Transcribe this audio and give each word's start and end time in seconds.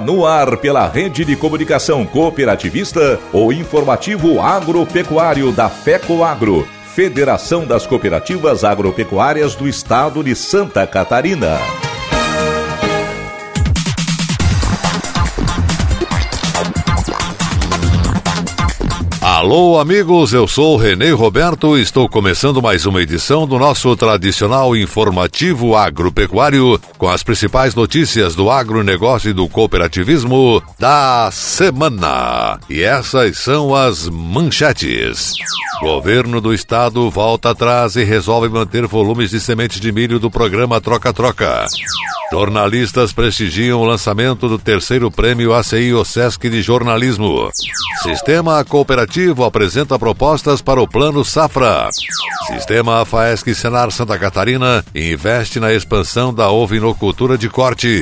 No 0.00 0.24
ar 0.24 0.56
pela 0.58 0.86
rede 0.86 1.24
de 1.24 1.34
comunicação 1.34 2.06
cooperativista 2.06 3.18
o 3.32 3.52
informativo 3.52 4.40
agropecuário 4.40 5.50
da 5.50 5.68
FECO 5.68 6.22
Agro, 6.22 6.68
Federação 6.94 7.66
das 7.66 7.84
Cooperativas 7.84 8.62
Agropecuárias 8.62 9.56
do 9.56 9.66
Estado 9.66 10.22
de 10.22 10.36
Santa 10.36 10.86
Catarina. 10.86 11.58
Alô, 19.42 19.80
amigos, 19.80 20.32
eu 20.32 20.46
sou 20.46 20.76
Renê 20.76 21.10
Roberto 21.10 21.76
e 21.76 21.82
estou 21.82 22.08
começando 22.08 22.62
mais 22.62 22.86
uma 22.86 23.02
edição 23.02 23.44
do 23.44 23.58
nosso 23.58 23.96
tradicional 23.96 24.76
informativo 24.76 25.74
agropecuário 25.74 26.80
com 26.96 27.08
as 27.08 27.24
principais 27.24 27.74
notícias 27.74 28.36
do 28.36 28.48
agronegócio 28.48 29.30
e 29.30 29.32
do 29.32 29.48
cooperativismo 29.48 30.62
da 30.78 31.28
semana. 31.32 32.60
E 32.70 32.82
essas 32.82 33.36
são 33.36 33.74
as 33.74 34.08
manchetes. 34.08 35.32
Governo 35.80 36.40
do 36.40 36.54
estado 36.54 37.10
volta 37.10 37.50
atrás 37.50 37.96
e 37.96 38.04
resolve 38.04 38.48
manter 38.48 38.86
volumes 38.86 39.30
de 39.30 39.40
sementes 39.40 39.80
de 39.80 39.90
milho 39.90 40.20
do 40.20 40.30
programa 40.30 40.80
Troca-Troca. 40.80 41.66
Jornalistas 42.30 43.12
prestigiam 43.12 43.80
o 43.80 43.84
lançamento 43.84 44.48
do 44.48 44.58
terceiro 44.58 45.10
prêmio 45.10 45.52
ACI 45.52 45.92
OSESC 45.92 46.48
de 46.48 46.62
jornalismo. 46.62 47.50
Sistema 48.02 48.64
Cooperativo 48.64 49.31
apresenta 49.40 49.98
propostas 49.98 50.60
para 50.60 50.82
o 50.82 50.88
Plano 50.88 51.24
Safra. 51.24 51.88
Sistema 52.48 53.04
FAESC 53.04 53.54
Senar 53.54 53.90
Santa 53.90 54.18
Catarina 54.18 54.84
investe 54.94 55.60
na 55.60 55.72
expansão 55.72 56.34
da 56.34 56.50
ovinocultura 56.50 57.38
de 57.38 57.48
corte. 57.48 58.00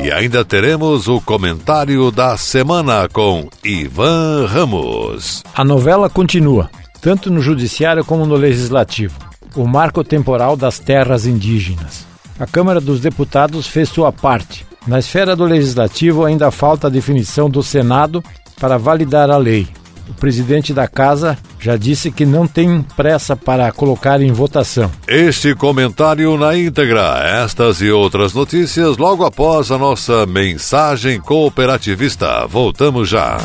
E 0.00 0.10
ainda 0.10 0.44
teremos 0.44 1.06
o 1.08 1.20
comentário 1.20 2.10
da 2.10 2.36
semana 2.36 3.08
com 3.08 3.48
Ivan 3.62 4.46
Ramos. 4.46 5.42
A 5.54 5.64
novela 5.64 6.08
continua, 6.08 6.70
tanto 7.00 7.30
no 7.30 7.40
Judiciário 7.40 8.04
como 8.04 8.24
no 8.24 8.36
Legislativo. 8.36 9.18
O 9.54 9.66
marco 9.66 10.02
temporal 10.02 10.56
das 10.56 10.78
terras 10.78 11.26
indígenas. 11.26 12.06
A 12.38 12.46
Câmara 12.46 12.80
dos 12.80 13.00
Deputados 13.00 13.66
fez 13.66 13.88
sua 13.88 14.12
parte. 14.12 14.64
Na 14.86 14.98
esfera 14.98 15.36
do 15.36 15.44
Legislativo, 15.44 16.24
ainda 16.24 16.50
falta 16.50 16.86
a 16.86 16.90
definição 16.90 17.50
do 17.50 17.62
Senado 17.62 18.22
para 18.60 18.78
validar 18.78 19.30
a 19.30 19.36
lei. 19.36 19.66
O 20.08 20.14
presidente 20.14 20.72
da 20.72 20.88
casa 20.88 21.36
já 21.60 21.76
disse 21.76 22.10
que 22.10 22.24
não 22.24 22.46
tem 22.46 22.82
pressa 22.96 23.36
para 23.36 23.70
colocar 23.72 24.20
em 24.20 24.32
votação. 24.32 24.90
Este 25.06 25.54
comentário 25.54 26.36
na 26.36 26.56
íntegra, 26.56 27.18
estas 27.42 27.80
e 27.80 27.90
outras 27.90 28.32
notícias 28.32 28.96
logo 28.96 29.24
após 29.24 29.70
a 29.70 29.78
nossa 29.78 30.26
mensagem 30.26 31.20
cooperativista. 31.20 32.46
Voltamos 32.46 33.08
já. 33.08 33.38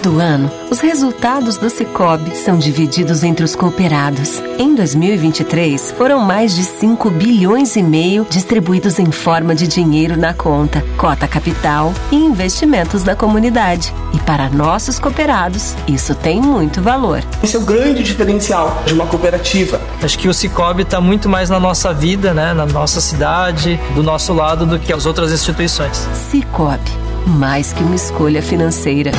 Todo 0.00 0.20
ano, 0.20 0.48
os 0.70 0.78
resultados 0.78 1.56
do 1.56 1.68
Cicobi 1.68 2.36
são 2.36 2.56
divididos 2.56 3.24
entre 3.24 3.44
os 3.44 3.56
cooperados. 3.56 4.40
Em 4.56 4.72
2023, 4.72 5.90
foram 5.98 6.20
mais 6.20 6.54
de 6.54 6.62
5 6.62 7.10
bilhões 7.10 7.74
e 7.74 7.82
meio 7.82 8.24
distribuídos 8.30 9.00
em 9.00 9.10
forma 9.10 9.56
de 9.56 9.66
dinheiro 9.66 10.16
na 10.16 10.32
conta, 10.32 10.84
cota 10.96 11.26
capital 11.26 11.92
e 12.12 12.16
investimentos 12.16 13.02
da 13.02 13.16
comunidade. 13.16 13.92
E 14.14 14.18
para 14.20 14.48
nossos 14.48 15.00
cooperados, 15.00 15.74
isso 15.88 16.14
tem 16.14 16.40
muito 16.40 16.80
valor. 16.80 17.24
Esse 17.42 17.56
é 17.56 17.58
o 17.58 17.64
grande 17.64 18.04
diferencial 18.04 18.80
de 18.86 18.94
uma 18.94 19.06
cooperativa. 19.06 19.80
Acho 20.00 20.16
que 20.16 20.28
o 20.28 20.34
Cicobi 20.34 20.82
está 20.82 21.00
muito 21.00 21.28
mais 21.28 21.50
na 21.50 21.58
nossa 21.58 21.92
vida, 21.92 22.32
né, 22.32 22.54
na 22.54 22.66
nossa 22.66 23.00
cidade, 23.00 23.80
do 23.96 24.02
nosso 24.04 24.32
lado, 24.32 24.64
do 24.64 24.78
que 24.78 24.92
as 24.92 25.06
outras 25.06 25.32
instituições. 25.32 26.08
Cicobi, 26.30 26.92
mais 27.26 27.72
que 27.72 27.82
uma 27.82 27.96
escolha 27.96 28.40
financeira. 28.40 29.10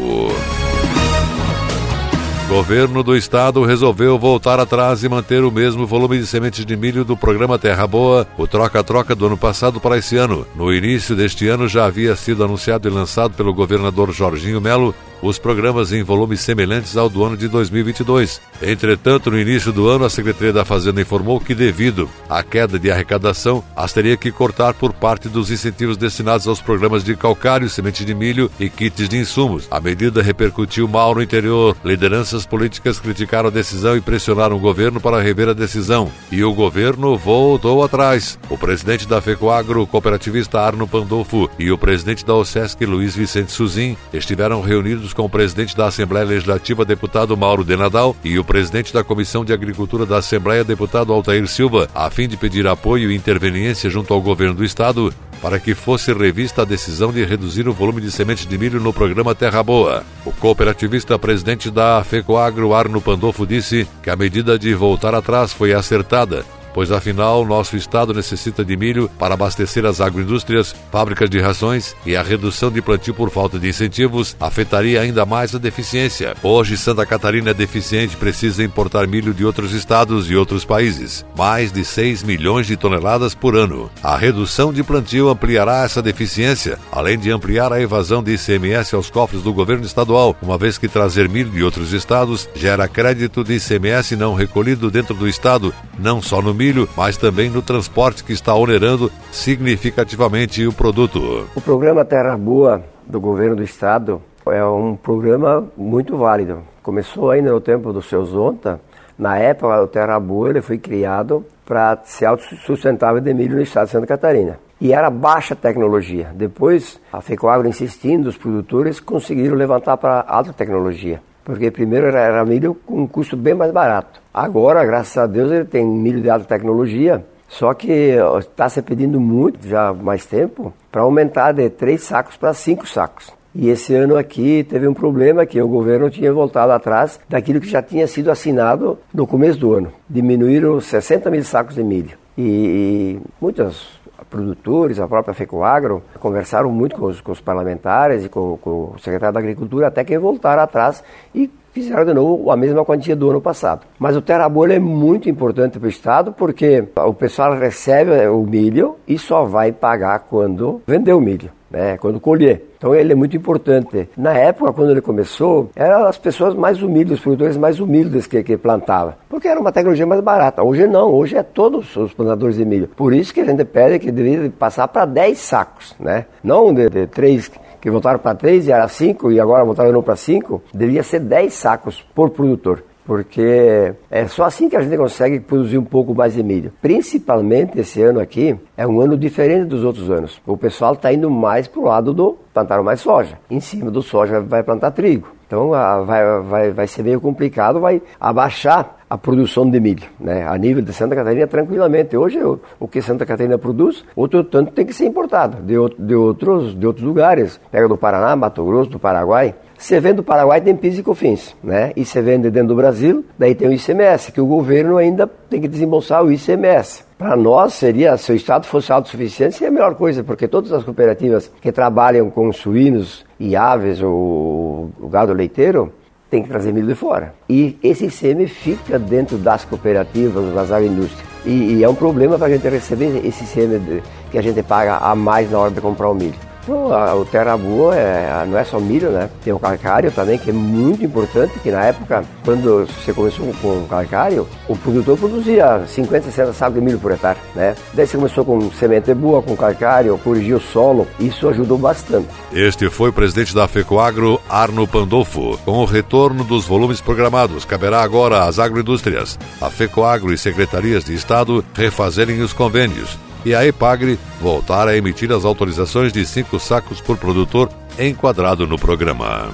Governo 2.47 3.01
do 3.01 3.17
Estado 3.17 3.63
resolveu 3.63 4.19
voltar 4.19 4.59
atrás 4.59 5.03
e 5.03 5.09
manter 5.09 5.43
o 5.43 5.51
mesmo 5.51 5.87
volume 5.87 6.19
de 6.19 6.27
sementes 6.27 6.63
de 6.63 6.77
milho 6.77 7.03
do 7.03 7.17
programa 7.17 7.57
Terra 7.57 7.87
Boa, 7.87 8.27
o 8.37 8.45
troca-troca 8.45 9.15
do 9.15 9.25
ano 9.25 9.35
passado 9.35 9.79
para 9.79 9.97
esse 9.97 10.15
ano. 10.15 10.45
No 10.55 10.71
início 10.71 11.15
deste 11.15 11.47
ano 11.47 11.67
já 11.67 11.85
havia 11.85 12.15
sido 12.15 12.43
anunciado 12.43 12.87
e 12.87 12.91
lançado 12.91 13.33
pelo 13.33 13.51
governador 13.51 14.11
Jorginho 14.11 14.61
Melo 14.61 14.93
os 15.21 15.39
programas 15.39 15.91
em 15.91 16.03
volumes 16.03 16.41
semelhantes 16.41 16.95
ao 16.95 17.09
do 17.09 17.23
ano 17.23 17.35
de 17.35 17.47
2022. 17.47 18.41
Entretanto, 18.61 19.31
no 19.31 19.39
início 19.39 19.71
do 19.71 19.89
ano, 19.89 20.05
a 20.05 20.09
Secretaria 20.09 20.53
da 20.53 20.63
Fazenda 20.63 21.01
informou 21.01 21.39
que, 21.39 21.55
devido 21.55 22.09
à 22.29 22.43
queda 22.43 22.77
de 22.79 22.91
arrecadação, 22.91 23.63
as 23.75 23.93
teria 23.95 24.17
que 24.17 24.29
cortar 24.29 24.73
por 24.73 24.91
parte 24.91 25.29
dos 25.29 25.49
incentivos 25.49 25.95
destinados 25.95 26.47
aos 26.47 26.61
programas 26.61 27.03
de 27.03 27.15
calcário, 27.15 27.69
semente 27.69 28.03
de 28.03 28.13
milho 28.13 28.51
e 28.59 28.69
kits 28.69 29.07
de 29.07 29.17
insumos. 29.17 29.67
A 29.71 29.79
medida 29.79 30.21
repercutiu 30.21 30.85
mal 30.87 31.15
no 31.15 31.23
interior. 31.23 31.77
Lideranças 31.83 32.45
políticas 32.45 32.99
criticaram 32.99 33.47
a 33.47 33.51
decisão 33.51 33.95
e 33.95 34.01
pressionaram 34.01 34.57
o 34.57 34.59
governo 34.59 34.99
para 34.99 35.21
rever 35.21 35.47
a 35.47 35.53
decisão. 35.53 36.11
E 36.29 36.43
o 36.43 36.53
governo 36.53 37.17
voltou 37.17 37.83
atrás. 37.83 38.37
O 38.49 38.57
presidente 38.57 39.07
da 39.07 39.21
FECOAGRO, 39.21 39.87
cooperativista 39.87 40.59
Arno 40.59 40.87
Pandolfo, 40.87 41.49
e 41.57 41.71
o 41.71 41.77
presidente 41.77 42.25
da 42.25 42.35
OSESC, 42.35 42.85
Luiz 42.85 43.15
Vicente 43.15 43.51
Suzin, 43.51 43.95
estiveram 44.13 44.61
reunidos 44.61 45.04
com 45.13 45.23
o 45.23 45.29
presidente 45.29 45.75
da 45.75 45.87
Assembleia 45.87 46.25
Legislativa, 46.25 46.85
deputado 46.85 47.35
Mauro 47.35 47.63
Denadal, 47.63 48.15
e 48.23 48.37
o 48.39 48.43
presidente 48.43 48.93
da 48.93 49.03
Comissão 49.03 49.43
de 49.43 49.53
Agricultura 49.53 50.05
da 50.05 50.17
Assembleia, 50.17 50.63
deputado 50.63 51.11
Altair 51.11 51.47
Silva, 51.47 51.89
a 51.93 52.09
fim 52.09 52.27
de 52.27 52.37
pedir 52.37 52.67
apoio 52.67 53.11
e 53.11 53.15
interveniência 53.15 53.89
junto 53.89 54.13
ao 54.13 54.21
governo 54.21 54.55
do 54.55 54.63
estado 54.63 55.13
para 55.41 55.59
que 55.59 55.75
fosse 55.75 56.11
revista 56.13 56.63
a 56.63 56.65
decisão 56.65 57.11
de 57.11 57.23
reduzir 57.23 57.67
o 57.67 57.73
volume 57.73 58.01
de 58.01 58.11
sementes 58.11 58.45
de 58.45 58.57
milho 58.57 58.79
no 58.79 58.93
programa 58.93 59.35
Terra 59.35 59.61
Boa. 59.61 60.03
O 60.25 60.31
cooperativista 60.31 61.19
presidente 61.19 61.69
da 61.69 62.03
FECOAGRO, 62.03 62.73
Arno 62.73 62.99
Pandolfo, 62.99 63.45
disse 63.45 63.87
que 64.01 64.09
a 64.09 64.15
medida 64.15 64.57
de 64.57 64.73
voltar 64.73 65.13
atrás 65.13 65.53
foi 65.53 65.73
acertada 65.73 66.43
pois 66.75 66.91
afinal 66.91 67.45
nosso 67.45 67.77
estado 67.77 68.13
necessita 68.13 68.65
de 68.65 68.75
milho 68.75 69.09
para 69.17 69.33
abastecer 69.33 69.85
as 69.85 70.01
agroindústrias, 70.01 70.75
fábricas 70.91 71.29
de 71.29 71.39
rações 71.39 71.95
e 72.05 72.17
a 72.17 72.21
redução 72.21 72.69
de 72.69 72.81
plantio 72.81 73.13
por 73.13 73.29
falta 73.29 73.57
de 73.57 73.69
incentivos 73.69 74.35
afetaria 74.41 74.99
ainda 74.99 75.25
mais 75.25 75.55
a 75.55 75.57
deficiência. 75.57 76.35
Hoje 76.43 76.75
Santa 76.75 77.05
Catarina 77.05 77.51
é 77.51 77.53
deficiente 77.53 78.17
precisa 78.17 78.61
importar 78.61 79.07
milho 79.07 79.33
de 79.33 79.45
outros 79.45 79.71
estados 79.71 80.29
e 80.29 80.35
outros 80.35 80.65
países, 80.65 81.25
mais 81.37 81.71
de 81.71 81.85
6 81.85 82.23
milhões 82.23 82.67
de 82.67 82.75
toneladas 82.75 83.33
por 83.33 83.55
ano. 83.55 83.89
A 84.03 84.17
redução 84.17 84.73
de 84.73 84.83
plantio 84.83 85.29
ampliará 85.29 85.85
essa 85.85 86.01
deficiência, 86.01 86.77
além 86.91 87.17
de 87.17 87.31
ampliar 87.31 87.71
a 87.71 87.79
evasão 87.79 88.21
de 88.21 88.33
ICMS 88.33 88.93
aos 88.93 89.09
cofres 89.09 89.41
do 89.41 89.53
governo 89.53 89.85
estadual, 89.85 90.35
uma 90.41 90.57
vez 90.57 90.77
que 90.77 90.89
trazer 90.89 91.29
milho 91.29 91.51
de 91.51 91.63
outros 91.63 91.93
estados 91.93 92.49
gera 92.53 92.85
crédito 92.85 93.45
de 93.45 93.53
ICMS 93.53 94.17
não 94.17 94.33
recolhido 94.33 94.91
dentro 94.91 95.15
do 95.15 95.25
estado, 95.25 95.73
não 95.97 96.21
só 96.21 96.41
no 96.41 96.53
milho 96.53 96.64
milho, 96.65 96.89
mas 96.97 97.15
também 97.15 97.49
no 97.49 97.61
transporte 97.61 98.23
que 98.23 98.33
está 98.33 98.55
onerando 98.55 99.11
significativamente 99.31 100.65
o 100.65 100.73
produto. 100.73 101.47
O 101.55 101.61
programa 101.61 102.03
Terra 102.03 102.35
Boa 102.35 102.83
do 103.05 103.19
governo 103.21 103.55
do 103.55 103.63
estado 103.63 104.19
é 104.47 104.65
um 104.65 104.95
programa 104.95 105.63
muito 105.77 106.17
válido. 106.17 106.63
Começou 106.81 107.29
ainda 107.29 107.51
no 107.51 107.61
tempo 107.61 107.93
do 107.93 108.01
seu 108.01 108.25
Zonta. 108.25 108.79
Na 109.17 109.37
época, 109.37 109.83
o 109.83 109.87
Terra 109.87 110.19
Boa 110.19 110.49
ele 110.49 110.61
foi 110.61 110.79
criado 110.79 111.45
para 111.63 111.99
ser 112.03 112.25
autossustentável 112.25 113.21
de 113.21 113.33
milho 113.33 113.57
no 113.57 113.61
estado 113.61 113.85
de 113.85 113.91
Santa 113.91 114.07
Catarina. 114.07 114.59
E 114.81 114.91
era 114.91 115.09
baixa 115.09 115.55
tecnologia. 115.55 116.31
Depois, 116.33 116.99
a 117.13 117.21
FECOAGRO 117.21 117.67
insistindo, 117.67 118.27
os 118.27 118.37
produtores 118.37 118.99
conseguiram 118.99 119.55
levantar 119.55 119.97
para 119.97 120.25
alta 120.27 120.51
tecnologia 120.51 121.21
porque 121.45 121.71
primeiro 121.71 122.07
era, 122.07 122.19
era 122.19 122.43
milho 122.43 122.75
com 122.85 123.03
um 123.03 123.07
custo 123.07 123.37
bem 123.37 123.53
mais 123.53 123.71
barato. 123.71 124.19
Agora, 124.33 124.83
graças 124.83 125.15
a 125.17 125.27
Deus, 125.27 125.51
ele 125.51 125.63
tem 125.63 125.85
milho 125.85 126.19
de 126.19 126.29
alta 126.29 126.45
tecnologia, 126.45 127.23
só 127.47 127.73
que 127.73 128.15
está 128.39 128.67
se 128.67 128.81
pedindo 128.81 129.19
muito, 129.19 129.65
já 129.65 129.89
há 129.89 129.93
mais 129.93 130.25
tempo, 130.25 130.73
para 130.91 131.03
aumentar 131.03 131.53
de 131.53 131.69
três 131.69 132.03
sacos 132.03 132.35
para 132.35 132.53
cinco 132.53 132.85
sacos. 132.85 133.31
E 133.53 133.69
esse 133.69 133.95
ano 133.95 134.17
aqui 134.17 134.65
teve 134.67 134.85
um 134.85 134.93
problema 134.93 135.45
que 135.45 135.61
o 135.61 135.67
governo 135.67 136.09
tinha 136.09 136.33
voltado 136.33 136.73
atrás 136.73 137.17
daquilo 137.29 137.61
que 137.61 137.69
já 137.69 137.81
tinha 137.81 138.05
sido 138.05 138.29
assinado 138.29 138.99
no 139.13 139.25
começo 139.25 139.57
do 139.57 139.73
ano. 139.73 139.93
Diminuíram 140.09 140.81
60 140.81 141.31
mil 141.31 141.43
sacos 141.43 141.75
de 141.75 141.83
milho. 141.83 142.17
E, 142.37 143.17
muitas 143.39 143.87
produtores, 144.29 144.99
a 144.99 145.07
própria 145.07 145.33
FECOAGRO, 145.33 146.03
conversaram 146.19 146.71
muito 146.71 146.95
com 146.95 147.05
os, 147.05 147.21
com 147.21 147.31
os 147.31 147.41
parlamentares 147.41 148.25
e 148.25 148.29
com, 148.29 148.57
com, 148.57 148.93
o 148.95 148.99
secretário 148.99 149.33
da 149.33 149.39
Agricultura 149.39 149.87
até 149.87 150.03
que 150.03 150.17
voltaram 150.17 150.63
atrás 150.63 151.03
e 151.33 151.49
fizeram 151.71 152.05
de 152.05 152.13
novo 152.13 152.49
a 152.49 152.55
mesma 152.55 152.85
quantia 152.85 153.15
do 153.15 153.29
ano 153.29 153.41
passado. 153.41 153.85
Mas 153.99 154.15
o 154.15 154.21
terra 154.21 154.47
boa 154.47 154.71
é 154.71 154.79
muito 154.79 155.29
importante 155.29 155.77
para 155.77 155.87
o 155.87 155.89
Estado 155.89 156.31
porque 156.31 156.87
o 156.95 157.13
pessoal 157.13 157.53
recebe 157.57 158.27
o 158.27 158.43
milho 158.43 158.95
e 159.07 159.17
só 159.17 159.43
vai 159.43 159.71
pagar 159.71 160.19
quando 160.19 160.81
vender 160.87 161.13
o 161.13 161.19
milho 161.19 161.51
né, 161.75 161.97
quando 161.97 162.21
colher. 162.21 162.69
Então 162.77 162.95
ele 162.95 163.11
é 163.11 163.15
muito 163.15 163.35
importante. 163.35 164.07
Na 164.15 164.33
época, 164.33 164.71
quando 164.71 164.91
ele 164.91 165.01
começou, 165.01 165.69
eram 165.75 166.05
as 166.05 166.17
pessoas 166.17 166.55
mais 166.55 166.81
humildes, 166.81 167.15
os 167.15 167.19
produtores 167.19 167.57
mais 167.57 167.81
humildes 167.81 168.25
que, 168.25 168.41
que 168.43 168.55
plantavam, 168.55 169.13
porque 169.29 169.47
era 169.47 169.59
uma 169.59 169.71
tecnologia 169.71 170.07
mais 170.07 170.21
barata. 170.21 170.63
Hoje 170.63 170.87
não, 170.87 171.11
hoje 171.11 171.35
é 171.35 171.43
todos 171.43 171.95
os 171.97 172.13
plantadores 172.13 172.55
de 172.55 172.63
milho. 172.63 172.87
Por 172.95 173.13
isso 173.13 173.33
que 173.33 173.41
a 173.41 173.45
gente 173.45 173.65
pede 173.65 173.99
que 173.99 174.11
deveria 174.11 174.49
passar 174.49 174.87
para 174.87 175.05
10 175.05 175.37
sacos, 175.37 175.95
né? 175.99 176.25
Não 176.41 176.73
de, 176.73 176.89
de 176.89 177.07
3 177.07 177.51
que 177.81 177.91
voltaram 177.91 178.19
para 178.19 178.35
3 178.35 178.67
e 178.67 178.71
era 178.71 178.87
5 178.87 179.31
e 179.31 179.39
agora 179.39 179.65
voltaram 179.65 180.01
para 180.01 180.15
5, 180.15 180.63
deveria 180.73 181.03
ser 181.03 181.19
10 181.19 181.53
sacos 181.53 182.01
por 182.15 182.29
produtor 182.29 182.83
porque 183.05 183.93
é 184.09 184.27
só 184.27 184.43
assim 184.43 184.67
que 184.67 184.75
a 184.75 184.81
gente 184.81 184.97
consegue 184.97 185.39
produzir 185.39 185.77
um 185.77 185.83
pouco 185.83 186.13
mais 186.13 186.33
de 186.33 186.43
milho. 186.43 186.71
Principalmente 186.81 187.79
esse 187.79 188.01
ano 188.01 188.19
aqui 188.19 188.57
é 188.75 188.85
um 188.85 188.99
ano 188.99 189.17
diferente 189.17 189.65
dos 189.65 189.83
outros 189.83 190.09
anos. 190.09 190.41
O 190.45 190.57
pessoal 190.57 190.93
está 190.93 191.13
indo 191.13 191.29
mais 191.29 191.67
para 191.67 191.79
o 191.79 191.85
lado 191.85 192.13
do 192.13 192.37
plantar 192.53 192.81
mais 192.81 193.01
soja. 193.01 193.37
Em 193.49 193.59
cima 193.59 193.91
do 193.91 194.01
soja 194.01 194.41
vai 194.41 194.63
plantar 194.63 194.91
trigo. 194.91 195.27
Então 195.47 195.69
vai, 195.69 196.41
vai, 196.41 196.71
vai 196.71 196.87
ser 196.87 197.03
meio 197.03 197.21
complicado, 197.21 197.79
vai 197.79 198.01
abaixar 198.19 198.97
a 199.07 199.17
produção 199.17 199.69
de 199.69 199.79
milho, 199.79 200.03
né? 200.19 200.45
A 200.47 200.57
nível 200.57 200.81
de 200.81 200.91
Santa 200.91 201.15
Catarina, 201.15 201.45
tranquilamente. 201.45 202.17
Hoje, 202.17 202.41
o, 202.43 202.59
o 202.79 202.87
que 202.87 203.01
Santa 203.01 203.25
Catarina 203.25 203.57
produz, 203.57 204.03
outro 204.15 204.43
tanto 204.43 204.71
tem 204.71 204.85
que 204.85 204.93
ser 204.93 205.05
importado 205.05 205.61
de, 205.61 205.75
de, 205.99 206.15
outros, 206.15 206.77
de 206.77 206.87
outros 206.87 207.05
lugares. 207.05 207.59
Pega 207.71 207.87
do 207.87 207.95
Paraná, 207.95 208.35
Mato 208.35 208.65
Grosso, 208.65 208.89
do 208.89 208.99
Paraguai. 208.99 209.53
Você 209.77 209.99
vende 209.99 210.15
do 210.15 210.23
Paraguai, 210.23 210.61
tem 210.61 210.75
PIS 210.75 210.99
e 210.99 211.03
COFINS, 211.03 211.55
né? 211.63 211.91
E 211.95 212.05
você 212.05 212.21
vende 212.21 212.49
dentro 212.49 212.69
do 212.69 212.75
Brasil, 212.75 213.25
daí 213.37 213.53
tem 213.53 213.67
o 213.67 213.73
ICMS, 213.73 214.31
que 214.31 214.39
o 214.39 214.45
governo 214.45 214.97
ainda 214.97 215.27
tem 215.27 215.61
que 215.61 215.67
desembolsar 215.67 216.23
o 216.23 216.31
ICMS. 216.31 217.03
Para 217.17 217.35
nós, 217.35 217.73
seria, 217.73 218.17
se 218.17 218.31
o 218.31 218.35
Estado 218.35 218.65
fosse 218.65 218.91
autossuficiente, 218.91 219.55
seria 219.55 219.69
a 219.69 219.71
melhor 219.71 219.95
coisa, 219.95 220.23
porque 220.23 220.47
todas 220.47 220.71
as 220.71 220.83
cooperativas 220.83 221.51
que 221.61 221.71
trabalham 221.71 222.29
com 222.29 222.51
suínos 222.51 223.25
e 223.39 223.55
aves 223.55 224.01
ou 224.01 224.91
o 224.99 225.07
gado 225.09 225.33
leiteiro, 225.33 225.91
tem 226.29 226.41
que 226.41 226.49
trazer 226.49 226.73
milho 226.73 226.87
de 226.87 226.95
fora. 226.95 227.33
E 227.47 227.77
esse 227.83 228.05
ICM 228.05 228.47
fica 228.47 228.97
dentro 228.97 229.37
das 229.37 229.63
cooperativas, 229.63 230.53
das 230.53 230.71
agroindústrias. 230.71 231.23
E, 231.45 231.75
e 231.75 231.83
é 231.83 231.87
um 231.87 231.95
problema 231.95 232.37
para 232.37 232.47
a 232.47 232.49
gente 232.49 232.67
receber 232.67 233.25
esse 233.25 233.43
ICM 233.43 234.01
que 234.31 234.37
a 234.37 234.41
gente 234.41 234.61
paga 234.63 234.97
a 234.97 235.15
mais 235.15 235.51
na 235.51 235.59
hora 235.59 235.71
de 235.71 235.79
comprar 235.79 236.09
o 236.09 236.15
milho. 236.15 236.44
O 236.67 237.25
terra 237.25 237.55
boa 237.55 237.95
é, 237.95 238.45
não 238.47 238.57
é 238.57 238.63
só 238.63 238.79
milho, 238.79 239.11
né? 239.11 239.29
Tem 239.43 239.53
o 239.53 239.59
calcário 239.59 240.11
também, 240.11 240.37
que 240.37 240.49
é 240.49 240.53
muito 240.53 241.03
importante, 241.05 241.59
que 241.59 241.69
na 241.69 241.83
época, 241.85 242.23
quando 242.43 242.87
você 242.87 243.13
começou 243.13 243.53
com 243.61 243.83
o 243.83 243.87
calcário, 243.87 244.47
o 244.67 244.75
produtor 244.75 245.17
produzia 245.17 245.83
50, 245.85 246.25
60 246.25 246.53
sacos 246.53 246.75
de 246.75 246.81
milho 246.81 246.99
por 246.99 247.11
hectare, 247.11 247.37
né? 247.53 247.75
Daí 247.93 248.07
você 248.07 248.17
começou 248.17 248.43
com 248.43 248.71
semente 248.71 249.13
boa, 249.13 249.41
com 249.41 249.55
calcário, 249.55 250.17
corrigiu 250.23 250.57
o 250.57 250.61
solo, 250.61 251.07
isso 251.19 251.47
ajudou 251.49 251.77
bastante. 251.77 252.27
Este 252.51 252.89
foi 252.89 253.09
o 253.09 253.13
presidente 253.13 253.53
da 253.53 253.67
FECOAGRO, 253.67 254.41
Arno 254.49 254.87
Pandolfo. 254.87 255.59
Com 255.65 255.79
o 255.79 255.85
retorno 255.85 256.43
dos 256.43 256.65
volumes 256.65 256.99
programados, 256.99 257.63
caberá 257.65 258.01
agora 258.01 258.43
às 258.43 258.57
agroindústrias, 258.57 259.37
a 259.61 259.69
FECOAGRO 259.69 260.33
e 260.33 260.37
secretarias 260.37 261.03
de 261.03 261.13
Estado 261.13 261.63
refazerem 261.75 262.41
os 262.41 262.53
convênios 262.53 263.17
e 263.45 263.53
a 263.53 263.65
EPAGRE 263.65 264.19
voltar 264.41 264.87
a 264.87 264.97
emitir 264.97 265.31
as 265.31 265.45
autorizações 265.45 266.11
de 266.11 266.25
cinco 266.25 266.59
sacos 266.59 266.99
por 266.99 267.17
produtor 267.17 267.69
enquadrado 267.97 268.65
no 268.65 268.77
programa. 268.77 269.53